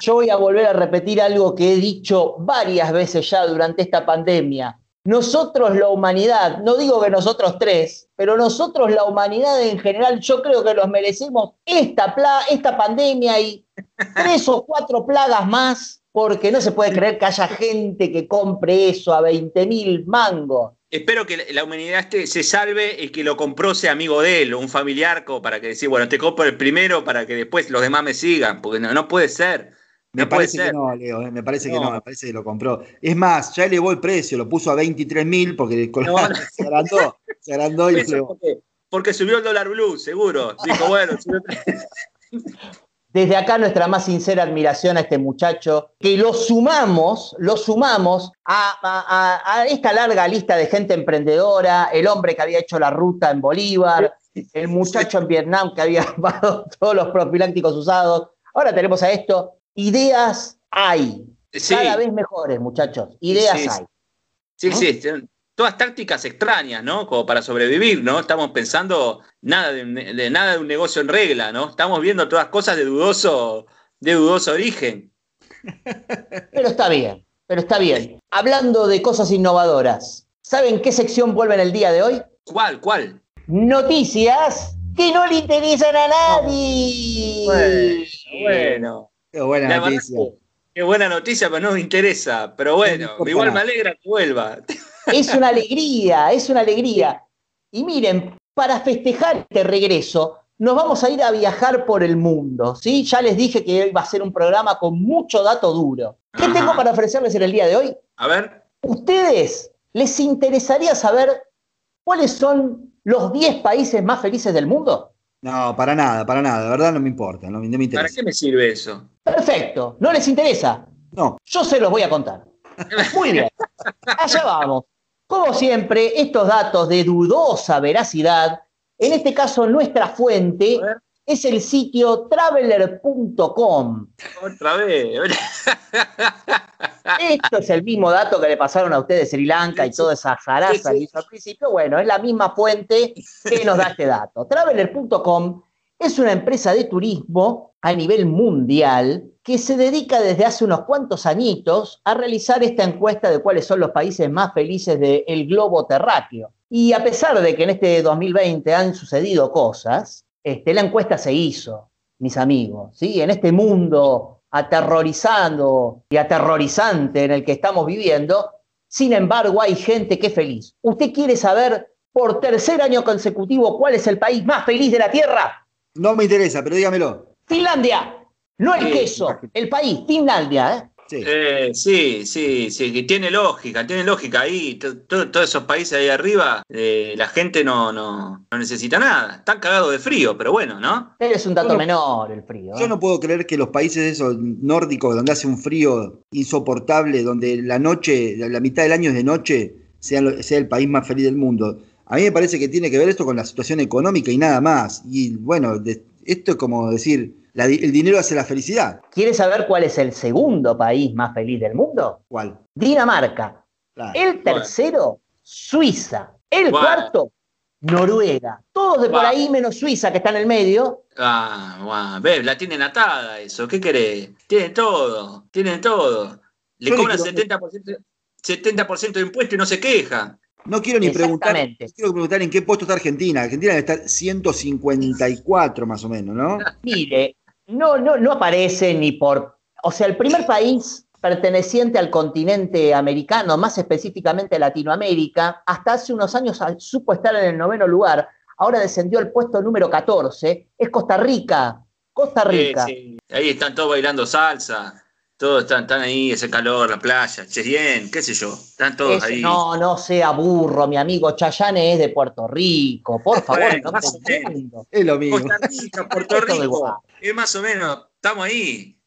Yo 0.01 0.15
voy 0.15 0.31
a 0.31 0.37
volver 0.37 0.67
a 0.67 0.73
repetir 0.73 1.21
algo 1.21 1.55
que 1.55 1.75
he 1.75 1.77
dicho 1.77 2.37
varias 2.39 2.91
veces 2.91 3.29
ya 3.29 3.47
durante 3.47 3.83
esta 3.83 4.07
pandemia. 4.07 4.81
Nosotros, 5.05 5.77
la 5.77 5.89
humanidad, 5.89 6.59
no 6.63 6.77
digo 6.77 7.01
que 7.03 7.11
nosotros 7.11 7.59
tres, 7.59 8.09
pero 8.17 8.39
nosotros, 8.39 8.91
la 8.91 9.05
humanidad 9.05 9.61
en 9.63 9.79
general, 9.79 10.21
yo 10.21 10.41
creo 10.41 10.65
que 10.65 10.75
nos 10.75 10.89
merecemos 10.89 11.53
esta, 11.67 12.15
esta 12.51 12.77
pandemia 12.79 13.39
y 13.39 13.67
tres 14.15 14.49
o 14.49 14.65
cuatro 14.65 15.05
plagas 15.05 15.47
más, 15.47 16.00
porque 16.13 16.51
no 16.51 16.61
se 16.61 16.73
puede 16.73 16.93
creer 16.93 17.19
que 17.19 17.27
haya 17.27 17.49
gente 17.49 18.11
que 18.11 18.27
compre 18.27 18.89
eso 18.89 19.15
a 19.15 19.21
20 19.21 19.67
mil 19.67 20.05
mangos. 20.07 20.73
Espero 20.91 21.25
que 21.25 21.53
la 21.53 21.63
humanidad 21.63 22.01
este 22.01 22.27
se 22.27 22.43
salve 22.43 22.97
y 23.01 23.11
que 23.11 23.23
lo 23.23 23.37
compró 23.37 23.77
sea 23.77 23.93
amigo 23.93 24.21
de 24.23 24.43
él 24.43 24.55
o 24.55 24.59
un 24.59 24.69
familiar 24.69 25.25
para 25.41 25.61
que 25.61 25.69
decir, 25.69 25.89
bueno, 25.89 26.09
te 26.09 26.19
compro 26.19 26.45
el 26.45 26.57
primero 26.57 27.05
para 27.05 27.27
que 27.27 27.37
después 27.37 27.71
los 27.71 27.81
demás 27.81 28.03
me 28.03 28.13
sigan, 28.13 28.61
porque 28.61 28.81
no, 28.81 28.93
no 28.93 29.07
puede 29.07 29.29
ser. 29.29 29.73
Me 30.13 30.27
parece 30.27 30.59
que 30.59 30.73
no, 30.73 30.93
Leo, 30.97 31.23
eh, 31.23 31.31
me 31.31 31.45
parece 31.45 31.71
que 31.71 31.79
no, 31.79 31.93
me 31.93 32.01
parece 32.01 32.27
que 32.27 32.33
lo 32.33 32.43
compró. 32.43 32.83
Es 33.01 33.15
más, 33.15 33.55
ya 33.55 33.67
elevó 33.67 33.93
el 33.93 34.01
precio, 34.01 34.37
lo 34.37 34.49
puso 34.49 34.73
a 34.73 34.75
23 34.75 35.25
mil 35.25 35.55
porque 35.55 35.89
no, 35.95 36.17
se 36.53 36.65
agrandó, 36.65 37.21
se 37.39 37.55
agrandó 37.55 37.91
y 37.93 38.03
porque, 38.05 38.59
porque, 38.89 39.15
subió 39.15 39.39
el 39.39 39.45
dólar 39.45 39.69
blue, 39.69 39.97
seguro. 39.97 40.57
Dijo, 40.65 40.89
bueno, 40.89 41.13
Desde 43.13 43.37
acá 43.37 43.59
nuestra 43.59 43.89
más 43.89 44.05
sincera 44.05 44.45
admiración 44.45 44.97
a 44.97 45.01
este 45.01 45.19
muchacho, 45.19 45.91
que 45.99 46.17
lo 46.17 46.33
sumamos, 46.33 47.35
lo 47.39 47.57
sumamos 47.57 48.31
a, 48.45 48.79
a, 48.81 49.61
a, 49.61 49.67
esta 49.67 49.93
larga 49.93 50.29
lista 50.29 50.57
de 50.57 50.67
gente 50.67 50.95
emprendedora, 50.95 51.91
el 51.93 52.07
hombre 52.07 52.37
que 52.37 52.43
había 52.43 52.61
hecho 52.61 52.79
la 52.79 52.91
ruta 52.91 53.33
en 53.33 53.41
Bolívar, 53.41 54.15
el 54.53 54.69
muchacho 54.69 55.19
en 55.19 55.27
Vietnam 55.27 55.75
que 55.75 55.83
había 55.83 56.03
armado 56.09 56.67
todos 56.79 56.95
los 56.95 57.09
profilácticos 57.09 57.75
usados. 57.75 58.29
Ahora 58.55 58.73
tenemos 58.73 59.03
a 59.03 59.11
esto, 59.11 59.55
ideas 59.75 60.59
hay. 60.71 61.27
Cada 61.69 61.97
vez 61.97 62.13
mejores, 62.13 62.61
muchachos. 62.61 63.09
Ideas 63.21 63.79
hay. 63.79 63.87
Sí, 64.57 64.73
sí, 64.73 65.01
todas 65.61 65.77
tácticas 65.77 66.25
extrañas, 66.25 66.83
¿no? 66.83 67.07
Como 67.07 67.27
para 67.27 67.43
sobrevivir, 67.43 68.03
¿no? 68.03 68.19
Estamos 68.19 68.53
pensando 68.53 69.21
nada 69.43 69.73
de, 69.73 69.85
de, 69.85 70.31
nada 70.31 70.53
de 70.53 70.59
un 70.59 70.67
negocio 70.67 71.03
en 71.03 71.09
regla, 71.09 71.53
¿no? 71.53 71.69
Estamos 71.69 72.01
viendo 72.01 72.27
todas 72.31 72.47
cosas 72.47 72.79
de 72.79 72.87
dudoso, 72.87 73.67
de 73.99 74.15
dudoso 74.15 74.53
origen. 74.53 75.13
Pero 76.55 76.67
está 76.67 76.89
bien, 76.89 77.27
pero 77.47 77.61
está 77.61 77.79
bien. 77.79 78.21
Hablando 78.31 78.87
de 78.87 79.03
cosas 79.03 79.31
innovadoras, 79.33 80.27
¿saben 80.41 80.81
qué 80.81 80.93
sección 80.93 81.35
vuelve 81.35 81.57
en 81.57 81.61
el 81.61 81.73
día 81.73 81.93
de 81.93 82.05
hoy? 82.05 82.23
¿Cuál? 82.45 82.81
¿Cuál? 82.81 83.21
Noticias 83.47 84.79
que 84.97 85.13
no 85.13 85.27
le 85.27 85.41
interesan 85.41 85.95
a 85.95 86.09
nadie. 86.09 87.45
Bueno, 87.45 88.05
bueno. 88.41 89.11
Qué 89.31 89.43
buena 89.43 89.69
la 89.69 89.81
noticia. 89.81 90.19
Qué 90.75 90.83
buena 90.83 91.09
noticia, 91.11 91.51
pero 91.51 91.61
no 91.61 91.73
me 91.73 91.81
interesa. 91.81 92.55
Pero 92.57 92.77
bueno, 92.77 93.11
no 93.19 93.29
igual 93.29 93.53
me 93.53 93.61
alegra 93.61 93.93
que 93.93 94.09
vuelva. 94.09 94.57
Es 95.07 95.35
una 95.35 95.49
alegría, 95.49 96.33
es 96.33 96.49
una 96.49 96.61
alegría. 96.61 97.25
Y 97.73 97.85
miren, 97.85 98.37
para 98.55 98.81
festejar 98.81 99.39
este 99.49 99.65
regreso, 99.65 100.39
nos 100.59 100.77
vamos 100.77 101.03
a 101.03 101.11
ir 101.11 101.23
a 101.23 101.31
viajar 101.31 101.87
por 101.87 102.03
el 102.03 102.17
mundo, 102.17 102.77
¿sí? 102.77 103.05
Ya 103.05 103.23
les 103.23 103.37
dije 103.37 103.65
que 103.65 103.83
hoy 103.83 103.91
va 103.93 104.03
a 104.03 104.07
ser 104.07 104.23
un 104.23 104.33
programa 104.33 104.79
con 104.79 105.03
mucho 105.03 105.43
dato 105.43 105.73
duro. 105.73 106.19
¿Qué 106.33 106.45
Ajá. 106.45 106.53
tengo 106.53 106.77
para 106.77 106.91
ofrecerles 106.91 107.35
en 107.35 107.43
el 107.43 107.53
día 107.53 107.67
de 107.67 107.77
hoy? 107.77 107.97
A 108.17 108.27
ver. 108.27 108.65
¿Ustedes 108.83 109.73
les 109.93 110.21
interesaría 110.21 110.95
saber 110.95 111.45
cuáles 112.05 112.33
son 112.33 112.93
los 113.05 113.33
10 113.33 113.57
países 113.63 114.03
más 114.05 114.21
felices 114.21 114.53
del 114.53 114.67
mundo? 114.67 115.13
No, 115.43 115.75
para 115.75 115.95
nada, 115.95 116.27
para 116.27 116.43
nada, 116.43 116.65
de 116.65 116.71
verdad 116.71 116.93
no 116.93 117.01
me 117.01 117.09
importa, 117.09 117.49
no, 117.49 117.61
no 117.61 117.79
me 117.79 117.85
interesa. 117.85 117.97
¿Para 117.97 118.15
qué 118.15 118.23
me 118.23 118.33
sirve 118.33 118.73
eso? 118.73 119.09
Perfecto, 119.23 119.97
¿no 120.01 120.13
les 120.13 120.29
interesa? 120.29 120.87
No. 121.13 121.39
Yo 121.45 121.65
se 121.65 121.81
los 121.81 121.91
voy 121.91 122.03
a 122.03 122.11
contar. 122.11 122.45
Muy 123.15 123.33
bien, 123.33 123.49
allá 124.19 124.45
vamos. 124.45 124.85
Como 125.27 125.55
siempre, 125.55 126.21
estos 126.21 126.49
datos 126.49 126.89
de 126.89 127.05
dudosa 127.05 127.79
veracidad, 127.81 128.61
en 128.99 129.13
este 129.13 129.33
caso 129.33 129.67
nuestra 129.67 130.09
fuente 130.09 130.81
es 131.25 131.45
el 131.45 131.61
sitio 131.61 132.27
traveler.com. 132.29 134.09
Otra 134.43 134.77
vez. 134.77 135.31
Esto 137.21 137.59
es 137.59 137.71
el 137.71 137.83
mismo 137.85 138.11
dato 138.11 138.41
que 138.41 138.49
le 138.49 138.57
pasaron 138.57 138.93
a 138.93 138.99
ustedes 138.99 139.31
Sri 139.31 139.47
Lanka 139.47 139.87
y 139.87 139.91
toda 139.91 140.15
esa 140.15 140.37
zaraza 140.45 140.91
que 140.91 140.99
hizo 140.99 141.19
al 141.19 141.25
principio. 141.25 141.71
Bueno, 141.71 141.99
es 141.99 142.07
la 142.07 142.19
misma 142.19 142.55
fuente 142.55 143.15
que 143.45 143.65
nos 143.65 143.79
da 143.79 143.89
este 143.89 144.07
dato. 144.07 144.47
Traveler.com 144.47 145.63
es 146.01 146.19
una 146.19 146.33
empresa 146.33 146.73
de 146.75 146.85
turismo 146.85 147.75
a 147.83 147.93
nivel 147.93 148.25
mundial 148.27 149.31
que 149.43 149.59
se 149.59 149.77
dedica 149.77 150.21
desde 150.21 150.47
hace 150.47 150.65
unos 150.65 150.83
cuantos 150.83 151.27
añitos 151.27 152.01
a 152.05 152.15
realizar 152.15 152.63
esta 152.63 152.85
encuesta 152.85 153.31
de 153.31 153.41
cuáles 153.41 153.67
son 153.67 153.81
los 153.81 153.91
países 153.91 154.31
más 154.31 154.53
felices 154.55 154.99
del 154.99 155.47
globo 155.47 155.87
terráqueo. 155.87 156.53
Y 156.71 156.95
a 156.95 157.05
pesar 157.05 157.41
de 157.41 157.55
que 157.55 157.65
en 157.65 157.71
este 157.71 158.03
2020 158.03 158.75
han 158.75 158.95
sucedido 158.95 159.53
cosas, 159.53 160.25
este, 160.43 160.73
la 160.73 160.81
encuesta 160.81 161.19
se 161.19 161.33
hizo, 161.33 161.91
mis 162.19 162.37
amigos, 162.37 162.97
¿sí? 162.97 163.21
En 163.21 163.31
este 163.31 163.53
mundo 163.53 164.43
aterrorizando 164.51 166.05
y 166.11 166.17
aterrorizante 166.17 167.25
en 167.25 167.31
el 167.31 167.45
que 167.45 167.53
estamos 167.53 167.87
viviendo, 167.87 168.51
sin 168.89 169.13
embargo 169.13 169.61
hay 169.61 169.75
gente 169.75 170.19
que 170.19 170.29
es 170.29 170.35
feliz. 170.35 170.75
¿Usted 170.81 171.13
quiere 171.13 171.37
saber 171.37 171.95
por 172.13 172.41
tercer 172.41 172.81
año 172.83 173.05
consecutivo 173.05 173.79
cuál 173.79 173.95
es 173.95 174.07
el 174.07 174.19
país 174.19 174.45
más 174.45 174.65
feliz 174.65 174.91
de 174.91 174.99
la 174.99 175.11
Tierra? 175.11 175.60
No 175.95 176.15
me 176.15 176.25
interesa, 176.25 176.63
pero 176.63 176.77
dígamelo. 176.77 177.35
Finlandia, 177.47 178.17
no 178.59 178.75
el 178.75 178.93
queso, 178.93 179.39
el 179.55 179.69
país, 179.69 180.01
Finlandia, 180.07 180.77
¿eh? 180.77 180.91
Sí. 181.11 181.25
Eh, 181.27 181.71
sí, 181.75 182.25
sí, 182.25 182.71
sí, 182.71 182.93
que 182.93 183.03
tiene 183.03 183.33
lógica, 183.33 183.85
tiene 183.85 184.05
lógica 184.05 184.43
ahí. 184.43 184.79
Todos 184.79 185.49
esos 185.49 185.65
países 185.65 185.95
ahí 185.95 186.09
arriba, 186.09 186.63
eh, 186.69 187.15
la 187.17 187.27
gente 187.27 187.65
no, 187.65 187.93
no, 187.93 188.47
no, 188.49 188.59
necesita 188.59 189.01
nada. 189.01 189.39
Están 189.39 189.59
cagados 189.59 189.91
de 189.91 189.99
frío, 189.99 190.39
pero 190.39 190.53
bueno, 190.53 190.79
¿no? 190.79 191.17
Pero 191.19 191.35
es 191.35 191.45
un 191.47 191.55
dato 191.55 191.71
no, 191.71 191.79
menor 191.79 192.31
el 192.31 192.45
frío. 192.45 192.75
Yo 192.79 192.85
¿eh? 192.85 192.89
no 192.89 193.01
puedo 193.01 193.19
creer 193.19 193.45
que 193.45 193.57
los 193.57 193.71
países 193.71 194.05
esos 194.05 194.37
nórdicos, 194.39 195.17
donde 195.17 195.33
hace 195.33 195.49
un 195.49 195.59
frío 195.59 196.23
insoportable, 196.31 197.25
donde 197.25 197.61
la 197.61 197.81
noche, 197.81 198.37
la 198.37 198.61
mitad 198.61 198.85
del 198.85 198.93
año 198.93 199.11
es 199.11 199.17
de 199.17 199.25
noche, 199.25 199.75
sea, 199.99 200.23
sea 200.45 200.59
el 200.59 200.69
país 200.69 200.89
más 200.89 201.09
feliz 201.09 201.25
del 201.25 201.37
mundo. 201.37 201.79
A 202.11 202.17
mí 202.17 202.23
me 202.23 202.33
parece 202.33 202.59
que 202.59 202.69
tiene 202.69 202.91
que 202.91 202.99
ver 202.99 203.09
esto 203.09 203.25
con 203.25 203.37
la 203.37 203.45
situación 203.45 203.79
económica 203.79 204.33
y 204.33 204.37
nada 204.37 204.61
más. 204.61 205.03
Y 205.09 205.37
bueno, 205.37 205.79
de, 205.79 206.05
esto 206.25 206.51
es 206.51 206.57
como 206.57 206.91
decir, 206.91 207.37
la, 207.53 207.67
el 207.67 207.93
dinero 207.93 208.19
hace 208.19 208.35
la 208.35 208.45
felicidad. 208.45 209.01
¿Quieres 209.13 209.37
saber 209.37 209.69
cuál 209.69 209.85
es 209.85 209.97
el 209.97 210.13
segundo 210.13 210.77
país 210.77 211.15
más 211.15 211.33
feliz 211.33 211.61
del 211.61 211.77
mundo? 211.77 212.25
¿Cuál? 212.27 212.59
Dinamarca. 212.75 213.65
Claro. 213.95 214.13
El 214.19 214.43
tercero, 214.43 215.05
bueno. 215.05 215.21
Suiza. 215.41 216.33
El 216.51 216.73
bueno. 216.73 216.85
cuarto, 216.85 217.33
Noruega. 217.83 218.61
Todos 218.73 219.03
de 219.03 219.09
por 219.09 219.25
ahí 219.25 219.49
menos 219.49 219.77
Suiza 219.77 220.11
que 220.11 220.19
está 220.19 220.31
en 220.31 220.37
el 220.37 220.47
medio. 220.47 221.05
Ah, 221.17 221.79
wow. 221.85 222.21
Ves, 222.21 222.45
la 222.45 222.59
tienen 222.59 222.83
atada 222.83 223.39
eso. 223.39 223.69
¿Qué 223.69 223.81
querés? 223.81 224.31
Tienen 224.49 224.75
todo, 224.75 225.45
tienen 225.53 225.81
todo. 225.81 226.41
Le 226.79 226.97
cobran 226.97 227.19
70%, 227.19 228.05
70 228.43 228.87
de 229.13 229.21
impuesto 229.21 229.55
y 229.55 229.59
no 229.59 229.67
se 229.67 229.79
queja. 229.79 230.37
No 230.65 230.83
quiero 230.83 231.01
ni 231.01 231.11
preguntar, 231.11 231.57
quiero 231.95 232.13
preguntar 232.13 232.43
en 232.43 232.51
qué 232.51 232.63
puesto 232.63 232.85
está 232.85 232.95
Argentina. 232.95 233.43
Argentina 233.43 233.75
debe 233.75 233.93
estar 233.93 234.09
154 234.09 235.87
más 235.87 236.05
o 236.05 236.09
menos, 236.09 236.35
¿no? 236.35 236.59
Mire, 236.83 237.37
no, 237.67 237.99
no, 237.99 238.17
no 238.17 238.33
aparece 238.33 238.95
ni 238.95 239.13
por. 239.13 239.59
O 239.83 239.91
sea, 239.91 240.07
el 240.07 240.17
primer 240.17 240.47
país 240.47 241.07
perteneciente 241.21 241.99
al 241.99 242.11
continente 242.11 242.95
americano, 242.95 243.57
más 243.57 243.77
específicamente 243.79 244.59
Latinoamérica, 244.59 245.63
hasta 245.67 245.95
hace 245.95 246.13
unos 246.13 246.35
años 246.35 246.61
supo 246.79 247.13
estar 247.13 247.35
en 247.37 247.45
el 247.45 247.59
noveno 247.59 247.87
lugar, 247.87 248.29
ahora 248.59 248.81
descendió 248.81 249.19
al 249.19 249.31
puesto 249.31 249.61
número 249.61 249.91
14, 249.91 250.71
es 250.77 250.91
Costa 250.91 251.17
Rica. 251.19 251.85
Costa 252.13 252.45
Rica. 252.45 252.87
Sí, 252.87 252.95
sí. 252.95 253.19
Ahí 253.31 253.51
están 253.51 253.75
todos 253.75 253.91
bailando 253.91 254.27
salsa. 254.27 255.05
Todos 255.41 255.63
están, 255.63 255.85
están, 255.85 256.03
ahí, 256.03 256.33
ese 256.33 256.51
calor, 256.51 256.91
la 256.91 256.99
playa, 256.99 257.47
Cheyenne, 257.47 258.11
qué 258.11 258.21
sé 258.21 258.35
yo, 258.35 258.53
están 258.53 258.95
todos 258.95 259.25
Ese, 259.25 259.33
ahí. 259.33 259.41
No, 259.41 259.75
no 259.79 259.97
sea 259.97 260.33
burro, 260.33 260.87
mi 260.87 260.99
amigo. 260.99 261.31
Chayane 261.35 261.95
es 261.95 261.99
de 261.99 262.11
Puerto 262.11 262.47
Rico, 262.47 263.23
por 263.23 263.41
favor. 263.41 263.63
Bueno, 263.63 263.81
no 263.85 263.91
más 263.91 264.15
o 264.15 264.21
menos. 264.29 264.87
Es 264.91 265.03
lo 265.03 265.19
mismo. 265.19 265.39
Costa 265.39 265.57
Rica, 265.67 266.09
Puerto 266.11 266.41
Rico, 266.43 267.03
es 267.19 267.35
más 267.35 267.57
o 267.57 267.63
menos, 267.63 268.09
estamos 268.17 268.45
ahí. 268.45 269.01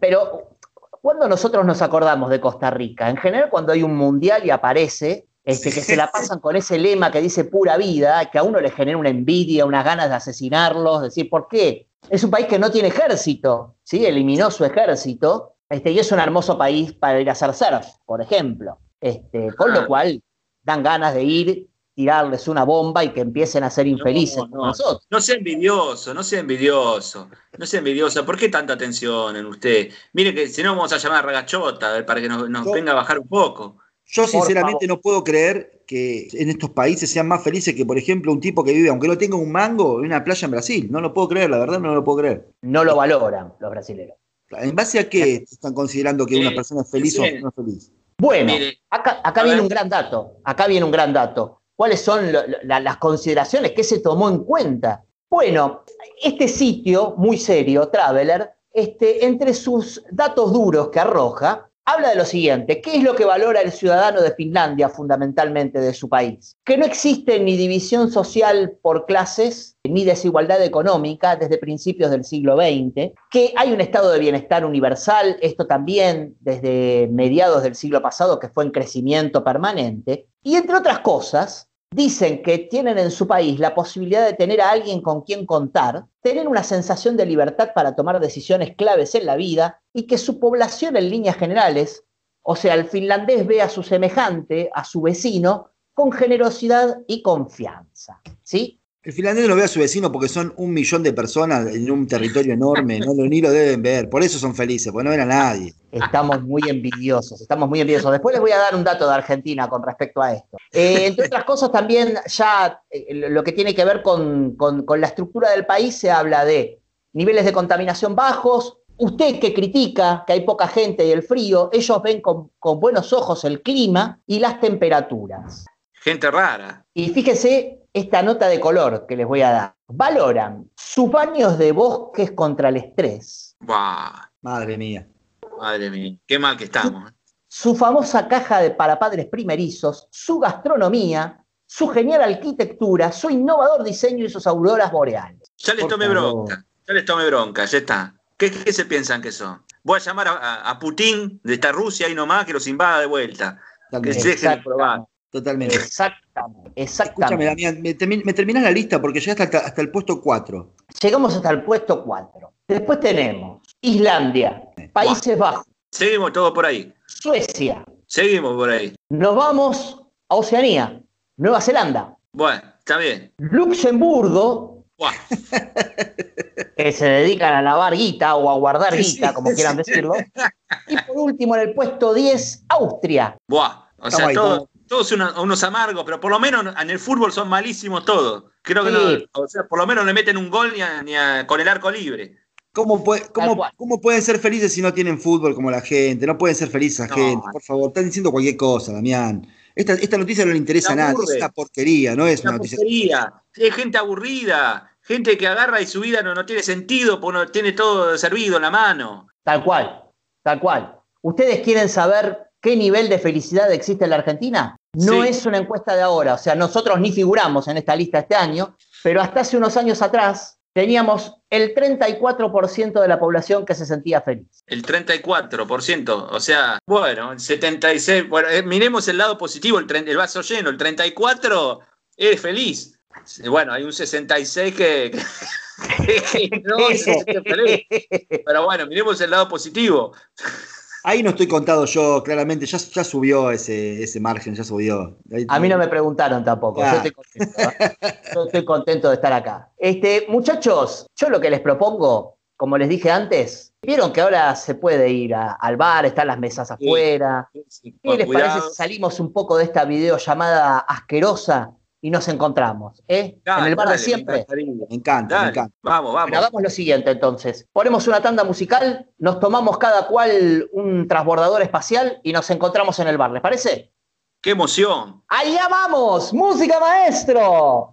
Pero, 0.00 0.58
¿cuándo 1.02 1.26
nosotros 1.26 1.66
nos 1.66 1.82
acordamos 1.82 2.30
de 2.30 2.40
Costa 2.40 2.70
Rica? 2.70 3.10
En 3.10 3.16
general, 3.16 3.50
cuando 3.50 3.72
hay 3.72 3.82
un 3.82 3.96
mundial 3.96 4.46
y 4.46 4.50
aparece, 4.50 5.26
este, 5.42 5.72
que 5.72 5.80
se 5.80 5.96
la 5.96 6.08
pasan 6.08 6.38
con 6.38 6.54
ese 6.54 6.78
lema 6.78 7.10
que 7.10 7.20
dice 7.20 7.46
pura 7.46 7.76
vida, 7.76 8.30
que 8.30 8.38
a 8.38 8.44
uno 8.44 8.60
le 8.60 8.70
genera 8.70 8.96
una 8.96 9.08
envidia, 9.08 9.66
unas 9.66 9.84
ganas 9.84 10.08
de 10.08 10.14
asesinarlos, 10.14 11.02
decir, 11.02 11.28
¿por 11.28 11.48
qué? 11.48 11.88
Es 12.08 12.22
un 12.22 12.30
país 12.30 12.46
que 12.46 12.60
no 12.60 12.70
tiene 12.70 12.88
ejército, 12.88 13.74
¿sí? 13.82 14.06
Eliminó 14.06 14.52
su 14.52 14.64
ejército, 14.64 15.53
este, 15.68 15.90
y 15.90 15.98
es 15.98 16.12
un 16.12 16.20
hermoso 16.20 16.58
país 16.58 16.92
para 16.92 17.20
ir 17.20 17.28
a 17.28 17.32
hacer 17.32 17.54
surf, 17.54 17.86
por 18.06 18.20
ejemplo. 18.20 18.78
Este, 19.00 19.54
con 19.54 19.72
lo 19.72 19.86
cual 19.86 20.22
dan 20.62 20.82
ganas 20.82 21.14
de 21.14 21.22
ir, 21.24 21.68
tirarles 21.94 22.48
una 22.48 22.64
bomba 22.64 23.04
y 23.04 23.10
que 23.10 23.20
empiecen 23.20 23.62
a 23.64 23.70
ser 23.70 23.86
infelices 23.86 24.38
no, 24.38 24.50
como 24.50 24.66
nosotros. 24.66 25.06
No 25.10 25.20
sea 25.20 25.36
envidioso, 25.36 26.14
no 26.14 26.22
sea 26.22 26.40
envidioso, 26.40 27.28
no 27.58 27.66
sea 27.66 27.78
envidioso. 27.78 28.24
¿Por 28.24 28.38
qué 28.38 28.48
tanta 28.48 28.72
atención 28.72 29.36
en 29.36 29.46
usted? 29.46 29.90
Mire 30.12 30.34
que 30.34 30.48
si 30.48 30.62
no 30.62 30.74
vamos 30.74 30.92
a 30.92 30.96
llamar 30.96 31.18
a 31.18 31.26
Ragachota 31.26 32.04
para 32.04 32.20
que 32.20 32.28
nos, 32.28 32.48
nos 32.48 32.64
Yo- 32.64 32.72
venga 32.72 32.92
a 32.92 32.96
bajar 32.96 33.18
un 33.18 33.28
poco. 33.28 33.76
Yo 34.06 34.26
sinceramente 34.26 34.86
no 34.86 35.00
puedo 35.00 35.24
creer 35.24 35.82
que 35.86 36.28
en 36.32 36.50
estos 36.50 36.70
países 36.70 37.10
sean 37.10 37.26
más 37.26 37.42
felices 37.42 37.74
que, 37.74 37.86
por 37.86 37.96
ejemplo, 37.96 38.32
un 38.32 38.40
tipo 38.40 38.62
que 38.62 38.72
vive, 38.72 38.90
aunque 38.90 39.08
no 39.08 39.16
tenga 39.16 39.36
un 39.36 39.50
mango, 39.50 39.98
en 40.00 40.06
una 40.06 40.22
playa 40.22 40.44
en 40.44 40.50
Brasil. 40.50 40.88
No 40.90 41.00
lo 41.00 41.14
puedo 41.14 41.28
creer, 41.28 41.50
la 41.50 41.58
verdad 41.58 41.80
no 41.80 41.94
lo 41.94 42.04
puedo 42.04 42.18
creer. 42.18 42.48
No 42.62 42.84
lo 42.84 42.96
valoran 42.96 43.54
los 43.58 43.70
brasileños. 43.70 44.16
¿En 44.50 44.74
base 44.74 44.98
a 44.98 45.08
qué 45.08 45.44
están 45.50 45.72
considerando 45.74 46.26
que 46.26 46.34
Sí, 46.34 46.40
una 46.40 46.54
persona 46.54 46.82
es 46.82 46.90
feliz 46.90 47.14
sí. 47.14 47.20
o 47.20 47.40
no 47.40 47.48
es 47.48 47.54
feliz? 47.54 47.92
Bueno, 48.18 48.52
acá, 48.90 49.42
viene 49.42 49.60
un 49.60 49.68
gran 49.68 49.88
dato. 49.88 50.36
Acá 50.44 50.66
viene 50.66 50.84
un 50.84 50.92
gran 50.92 51.12
dato. 51.12 51.60
¿Cuáles 51.76 52.00
son 52.00 52.30
lo- 52.30 52.46
lo- 52.46 52.58
la- 52.62 52.78
las 52.80 52.98
consideraciones 52.98 53.72
que 53.72 53.82
se 53.82 53.98
tomó 53.98 54.28
en 54.28 54.44
cuenta? 54.44 55.04
Bueno, 55.28 55.82
este 56.22 56.46
sitio 56.46 57.14
muy 57.16 57.38
serio, 57.38 57.88
Traveler, 57.88 58.50
este, 58.72 59.24
entre 59.24 59.52
sus 59.54 60.02
datos 60.10 60.52
duros 60.52 60.90
que 60.90 61.00
arroja, 61.00 61.68
habla 61.84 62.10
de 62.10 62.16
lo 62.16 62.24
siguiente, 62.24 62.80
¿qué 62.80 62.96
es 62.96 63.02
lo 63.02 63.14
que 63.14 63.24
valora 63.24 63.60
el 63.60 63.72
ciudadano 63.72 64.22
de 64.22 64.34
Finlandia 64.34 64.88
fundamentalmente 64.88 65.80
de 65.80 65.92
su 65.92 66.08
país? 66.08 66.56
Que 66.64 66.76
no 66.76 66.86
existe 66.86 67.40
ni 67.40 67.56
división 67.56 68.10
social 68.10 68.76
por 68.80 69.06
clases, 69.06 69.76
ni 69.84 70.04
desigualdad 70.04 70.62
económica 70.62 71.36
desde 71.36 71.58
principios 71.58 72.10
del 72.10 72.24
siglo 72.24 72.56
XX, 72.56 73.12
que 73.30 73.52
hay 73.56 73.72
un 73.72 73.80
estado 73.80 74.10
de 74.10 74.18
bienestar 74.18 74.64
universal, 74.64 75.36
esto 75.42 75.66
también 75.66 76.36
desde 76.40 77.08
mediados 77.12 77.62
del 77.62 77.74
siglo 77.74 78.00
pasado, 78.00 78.38
que 78.38 78.48
fue 78.48 78.64
en 78.64 78.70
crecimiento 78.70 79.44
permanente, 79.44 80.26
y 80.42 80.56
entre 80.56 80.76
otras 80.76 81.00
cosas, 81.00 81.68
dicen 81.94 82.42
que 82.42 82.58
tienen 82.58 82.98
en 82.98 83.12
su 83.12 83.28
país 83.28 83.60
la 83.60 83.72
posibilidad 83.72 84.26
de 84.26 84.32
tener 84.32 84.60
a 84.60 84.70
alguien 84.70 85.00
con 85.00 85.22
quien 85.22 85.46
contar, 85.46 86.06
tener 86.22 86.48
una 86.48 86.64
sensación 86.64 87.16
de 87.16 87.24
libertad 87.24 87.70
para 87.72 87.94
tomar 87.94 88.18
decisiones 88.18 88.74
claves 88.74 89.14
en 89.14 89.26
la 89.26 89.36
vida 89.36 89.80
y 89.92 90.08
que 90.08 90.18
su 90.18 90.40
población 90.40 90.96
en 90.96 91.08
líneas 91.08 91.36
generales, 91.36 92.04
o 92.42 92.56
sea, 92.56 92.74
el 92.74 92.86
finlandés 92.86 93.46
ve 93.46 93.62
a 93.62 93.68
su 93.68 93.84
semejante, 93.84 94.70
a 94.74 94.84
su 94.84 95.02
vecino, 95.02 95.70
con 95.94 96.10
generosidad 96.10 96.98
y 97.06 97.22
confianza. 97.22 98.20
¿Sí? 98.42 98.80
El 99.04 99.12
finlandés 99.12 99.46
no 99.46 99.54
ve 99.54 99.64
a 99.64 99.68
su 99.68 99.80
vecino 99.80 100.10
porque 100.10 100.28
son 100.30 100.54
un 100.56 100.72
millón 100.72 101.02
de 101.02 101.12
personas 101.12 101.66
en 101.74 101.90
un 101.90 102.06
territorio 102.08 102.54
enorme, 102.54 102.98
no 103.00 103.12
ni 103.14 103.42
lo 103.42 103.50
deben 103.50 103.82
ver, 103.82 104.08
por 104.08 104.22
eso 104.22 104.38
son 104.38 104.54
felices, 104.54 104.90
porque 104.90 105.04
no 105.04 105.10
ven 105.10 105.20
a 105.20 105.26
nadie. 105.26 105.74
Estamos 105.92 106.40
muy 106.42 106.62
envidiosos, 106.66 107.38
estamos 107.38 107.68
muy 107.68 107.82
envidiosos. 107.82 108.10
Después 108.10 108.32
les 108.32 108.40
voy 108.40 108.52
a 108.52 108.56
dar 108.58 108.74
un 108.74 108.82
dato 108.82 109.06
de 109.06 109.12
Argentina 109.14 109.68
con 109.68 109.82
respecto 109.82 110.22
a 110.22 110.32
esto. 110.32 110.56
Eh, 110.72 111.06
entre 111.06 111.26
otras 111.26 111.44
cosas, 111.44 111.70
también 111.70 112.14
ya 112.26 112.80
eh, 112.88 113.28
lo 113.28 113.44
que 113.44 113.52
tiene 113.52 113.74
que 113.74 113.84
ver 113.84 114.00
con, 114.02 114.56
con- 114.56 114.86
con 114.86 114.98
la 115.02 115.08
estructura 115.08 115.50
del 115.50 115.66
país 115.66 115.94
se 115.94 116.10
habla 116.10 116.46
de 116.46 116.80
niveles 117.12 117.44
de 117.44 117.52
contaminación 117.52 118.16
bajos. 118.16 118.78
Usted 118.96 119.38
que 119.38 119.52
critica 119.52 120.24
que 120.26 120.32
hay 120.32 120.40
poca 120.46 120.66
gente 120.66 121.06
y 121.06 121.10
el 121.10 121.22
frío, 121.22 121.68
ellos 121.74 122.02
ven 122.02 122.22
con, 122.22 122.52
con 122.58 122.80
buenos 122.80 123.12
ojos 123.12 123.44
el 123.44 123.60
clima 123.60 124.18
y 124.26 124.38
las 124.38 124.60
temperaturas. 124.60 125.66
Gente 125.92 126.30
rara. 126.30 126.86
Y 126.94 127.10
fíjese 127.10 127.80
esta 127.94 128.22
nota 128.22 128.48
de 128.48 128.60
color 128.60 129.06
que 129.08 129.16
les 129.16 129.26
voy 129.26 129.40
a 129.40 129.50
dar. 129.50 129.74
Valoran 129.88 130.70
sus 130.76 131.10
baños 131.10 131.56
de 131.56 131.72
bosques 131.72 132.32
contra 132.32 132.68
el 132.68 132.76
estrés, 132.76 133.56
Buah, 133.60 134.30
Madre 134.42 134.76
mía. 134.76 135.08
madre 135.58 135.90
mía, 135.90 136.16
qué 136.26 136.38
mal 136.38 136.56
que 136.56 136.64
estamos. 136.64 137.10
¿eh? 137.10 137.14
su 137.56 137.76
famosa 137.76 138.26
caja 138.26 138.60
de 138.60 138.72
para 138.72 138.98
padres 138.98 139.26
primerizos, 139.26 140.08
su 140.10 140.40
gastronomía, 140.40 141.40
su 141.66 141.86
genial 141.86 142.22
arquitectura, 142.22 143.12
su 143.12 143.30
innovador 143.30 143.84
diseño 143.84 144.24
y 144.24 144.28
sus 144.28 144.48
auroras 144.48 144.90
boreales. 144.90 145.52
Ya 145.58 145.74
les 145.74 145.86
tomé 145.86 146.08
bronca, 146.08 146.64
ya 146.84 146.94
les 146.94 147.04
tomé 147.04 147.24
bronca, 147.26 147.64
ya 147.64 147.78
está. 147.78 148.12
¿Qué, 148.36 148.50
qué 148.50 148.72
se 148.72 148.86
piensan 148.86 149.22
que 149.22 149.30
son? 149.30 149.62
Voy 149.84 150.00
a 150.00 150.02
llamar 150.02 150.26
a, 150.28 150.78
Putin 150.80 151.40
de 151.44 151.54
esta 151.54 151.70
Rusia 151.70 152.08
y 152.08 152.14
nomás 152.16 152.44
que 152.44 152.54
los 152.54 152.66
invada 152.66 152.98
de 152.98 153.06
vuelta. 153.06 153.60
Que 153.90 153.98
Totalmente. 153.98 154.20
se 154.20 154.28
dejen 154.30 154.50
de 154.50 154.62
probar. 154.64 155.04
Totalmente. 155.34 155.74
Exactamente, 155.74 156.70
Escúchame, 156.76 156.82
exactamente. 156.84 157.44
Damián, 157.46 157.82
me, 157.82 157.96
termi- 157.98 158.24
me 158.24 158.32
terminás 158.32 158.62
la 158.62 158.70
lista 158.70 159.00
porque 159.00 159.18
llegaste 159.20 159.42
hasta, 159.42 159.58
hasta 159.58 159.82
el 159.82 159.90
puesto 159.90 160.20
4. 160.20 160.74
Llegamos 161.02 161.34
hasta 161.34 161.50
el 161.50 161.62
puesto 161.64 162.04
4. 162.04 162.52
Después 162.68 163.00
tenemos 163.00 163.60
Islandia, 163.80 164.62
Países 164.92 165.36
Bajos, 165.36 165.66
Seguimos 165.90 166.32
todo 166.32 166.52
por 166.54 166.64
ahí. 166.66 166.92
Suecia. 167.06 167.84
Seguimos 168.06 168.54
por 168.56 168.70
ahí. 168.70 168.94
Nos 169.10 169.34
vamos 169.36 170.00
a 170.28 170.34
Oceanía, 170.36 171.00
Nueva 171.36 171.60
Zelanda, 171.60 172.16
Bueno, 172.32 172.62
está 172.78 172.96
bien. 172.98 173.32
Luxemburgo, 173.38 174.84
Buah, 174.96 175.12
que 176.76 176.92
se 176.92 177.06
dedican 177.06 177.54
a 177.54 177.62
lavar 177.62 177.94
guita 177.96 178.36
o 178.36 178.48
a 178.48 178.54
guardar 178.58 178.94
Sí, 178.94 179.14
guita, 179.14 179.34
como 179.34 179.50
sí. 179.50 179.56
quieran 179.56 179.76
decirlo. 179.76 180.12
Y 180.88 180.96
por 180.96 181.16
último, 181.16 181.54
en 181.56 181.62
el 181.68 181.74
puesto 181.74 182.12
10, 182.14 182.64
Austria. 182.68 183.36
buah. 183.48 183.84
O 183.98 184.10
sea, 184.10 184.26
ahí, 184.26 184.34
todos, 184.94 185.12
unos, 185.12 185.36
unos 185.38 185.62
amargos, 185.64 186.04
pero 186.04 186.20
por 186.20 186.30
lo 186.30 186.38
menos 186.38 186.74
en 186.80 186.90
el 186.90 186.98
fútbol 186.98 187.32
son 187.32 187.48
malísimos 187.48 188.04
todos. 188.04 188.44
Creo 188.62 188.84
que 188.84 188.90
Sí. 188.90 188.96
no, 189.34 189.42
o 189.42 189.48
sea, 189.48 189.66
por 189.66 189.78
lo 189.78 189.86
menos 189.86 190.04
no 190.04 190.08
le 190.08 190.14
meten 190.14 190.36
un 190.36 190.50
gol 190.50 190.72
ni, 190.74 190.80
a- 190.82 191.02
ni 191.02 191.14
a- 191.16 191.46
con 191.46 191.60
el 191.60 191.68
arco 191.68 191.90
libre. 191.90 192.38
¿Cómo, 192.72 193.04
puede- 193.04 193.26
cómo, 193.32 194.00
pueden 194.00 194.20
ser 194.22 194.38
felices 194.40 194.72
si 194.72 194.82
no 194.82 194.92
tienen 194.92 195.20
fútbol 195.20 195.54
como 195.54 195.70
la 195.70 195.80
gente? 195.80 196.26
No 196.26 196.36
pueden 196.36 196.56
ser 196.56 196.68
felices 196.68 196.98
la 197.00 197.06
No. 197.08 197.14
gente, 197.14 197.46
por 197.52 197.62
favor. 197.62 197.88
Están 197.88 198.06
diciendo 198.06 198.30
cualquier 198.32 198.56
cosa, 198.56 198.92
Damián. 198.92 199.46
Esta, 199.76 199.92
esta 199.94 200.18
noticia 200.18 200.44
no 200.44 200.52
le 200.52 200.58
interesa 200.58 200.92
a 200.92 200.96
nadie. 200.96 201.16
Es 201.24 201.36
una 201.36 201.48
porquería, 201.50 202.14
no 202.16 202.26
es 202.26 202.40
una 202.40 202.50
Una 202.50 202.56
noticia. 202.58 202.76
porquería. 202.76 203.32
Es 203.54 203.74
gente 203.74 203.98
aburrida. 203.98 204.90
Gente 205.02 205.36
que 205.36 205.46
agarra 205.46 205.80
y 205.82 205.86
su 205.86 206.00
vida 206.00 206.22
no, 206.22 206.34
no 206.34 206.46
tiene 206.46 206.62
sentido 206.62 207.20
porque 207.20 207.38
no 207.38 207.46
tiene 207.48 207.72
todo 207.72 208.16
servido 208.16 208.56
en 208.56 208.62
la 208.62 208.70
mano. 208.70 209.28
Tal 209.42 209.62
cual, 209.62 210.02
tal 210.42 210.58
cual. 210.60 210.96
¿Ustedes 211.22 211.60
quieren 211.60 211.88
saber 211.88 212.38
qué 212.64 212.74
nivel 212.76 213.08
de 213.10 213.18
felicidad 213.18 213.70
existe 213.70 214.04
en 214.04 214.10
la 214.10 214.16
Argentina? 214.16 214.74
No 214.94 215.22
Sí. 215.22 215.28
es 215.28 215.44
una 215.46 215.58
encuesta 215.58 215.94
de 215.94 216.00
ahora, 216.02 216.34
o 216.34 216.38
sea, 216.38 216.54
nosotros 216.54 216.98
ni 216.98 217.12
figuramos 217.12 217.68
en 217.68 217.76
esta 217.76 217.94
lista 217.94 218.20
este 218.20 218.34
año, 218.34 218.76
pero 219.02 219.20
hasta 219.20 219.40
hace 219.40 219.56
unos 219.58 219.76
años 219.76 220.00
atrás 220.00 220.58
teníamos 220.72 221.34
el 221.50 221.74
34% 221.74 223.00
de 223.00 223.06
la 223.08 223.20
población 223.20 223.64
que 223.66 223.74
se 223.74 223.84
sentía 223.86 224.22
feliz. 224.22 224.64
El 224.66 224.82
34%. 224.82 226.28
O 226.32 226.40
sea, 226.40 226.78
bueno, 226.86 227.32
el 227.32 227.38
76%. 227.38 228.28
Bueno, 228.28 228.48
eh, 228.48 228.62
miremos 228.62 229.06
el 229.08 229.18
lado 229.18 229.36
positivo, 229.38 229.78
el, 229.78 229.86
el 229.94 230.16
vaso 230.16 230.40
lleno. 230.40 230.70
El 230.70 230.78
34% 230.78 231.78
es 232.16 232.40
feliz. 232.40 232.98
Bueno, 233.48 233.72
hay 233.72 233.84
un 233.84 233.92
66% 233.92 234.74
que, 234.74 235.10
que- 236.32 236.62
no 236.64 236.76
se 236.96 237.24
feliz. 237.42 237.82
Pero 238.44 238.64
bueno, 238.64 238.86
miremos 238.86 239.20
el 239.20 239.30
lado 239.30 239.48
positivo. 239.48 240.12
Ahí 241.06 241.22
no 241.22 241.30
estoy 241.30 241.46
contado 241.46 241.84
yo, 241.84 242.22
claramente. 242.22 242.64
Ya, 242.64 242.78
ya 242.78 243.04
subió 243.04 243.50
ese, 243.50 244.02
ese 244.02 244.18
margen, 244.20 244.54
ya 244.54 244.64
subió. 244.64 245.18
Ahí- 245.32 245.44
A 245.48 245.60
mí 245.60 245.68
no 245.68 245.76
me 245.76 245.86
preguntaron 245.86 246.42
tampoco, 246.42 246.80
yo 246.80 246.86
Ah. 246.86 246.96
estoy 246.96 247.10
contento. 247.10 247.60
¿eh? 247.60 247.96
Yo 248.34 248.44
estoy 248.46 248.64
contento 248.64 249.08
de 249.10 249.14
estar 249.16 249.32
acá. 249.32 249.70
Este, 249.76 250.24
muchachos, 250.28 251.06
yo 251.14 251.28
lo 251.28 251.40
que 251.42 251.50
les 251.50 251.60
propongo, 251.60 252.38
como 252.56 252.78
les 252.78 252.88
dije 252.88 253.10
antes, 253.10 253.72
vieron 253.82 254.12
que 254.14 254.22
ahora 254.22 254.56
se 254.56 254.74
puede 254.76 255.10
ir 255.10 255.34
a- 255.34 255.52
al 255.52 255.76
bar, 255.76 256.06
están 256.06 256.28
las 256.28 256.38
mesas 256.38 256.70
afuera. 256.70 257.50
¿Qué 257.52 258.16
les 258.16 258.26
parece 258.26 258.60
si 258.68 258.74
salimos 258.74 259.20
un 259.20 259.30
poco 259.30 259.58
de 259.58 259.64
esta 259.64 259.84
videollamada 259.84 260.78
asquerosa 260.78 261.70
y 262.04 262.10
nos 262.10 262.28
encontramos? 262.28 263.02
¿eh? 263.08 263.38
en 263.46 263.64
el 263.64 263.76
bar 263.76 263.88
de 263.88 263.96
siempre. 263.96 264.44
Me 264.54 264.94
encanta, 264.94 265.36
me 265.36 265.38
Dale, 265.38 265.48
encanta. 265.52 265.74
vamos, 265.80 266.12
vamos. 266.12 266.28
Bueno, 266.28 266.38
hagamos 266.38 266.62
lo 266.62 266.68
siguiente 266.68 267.10
entonces. 267.10 267.66
Ponemos 267.72 268.06
una 268.06 268.20
tanda 268.20 268.44
musical, 268.44 269.08
nos 269.16 269.40
tomamos 269.40 269.78
cada 269.78 270.06
cual 270.06 270.68
un 270.72 271.08
transbordador 271.08 271.62
espacial 271.62 272.20
y 272.22 272.34
nos 272.34 272.50
encontramos 272.50 272.98
en 272.98 273.08
el 273.08 273.16
bar. 273.16 273.30
¿Les 273.30 273.40
parece? 273.40 273.90
¡Qué 274.42 274.50
emoción! 274.50 275.24
¡Allá 275.28 275.66
vamos! 275.70 276.34
¡Música, 276.34 276.78
maestro! 276.78 277.92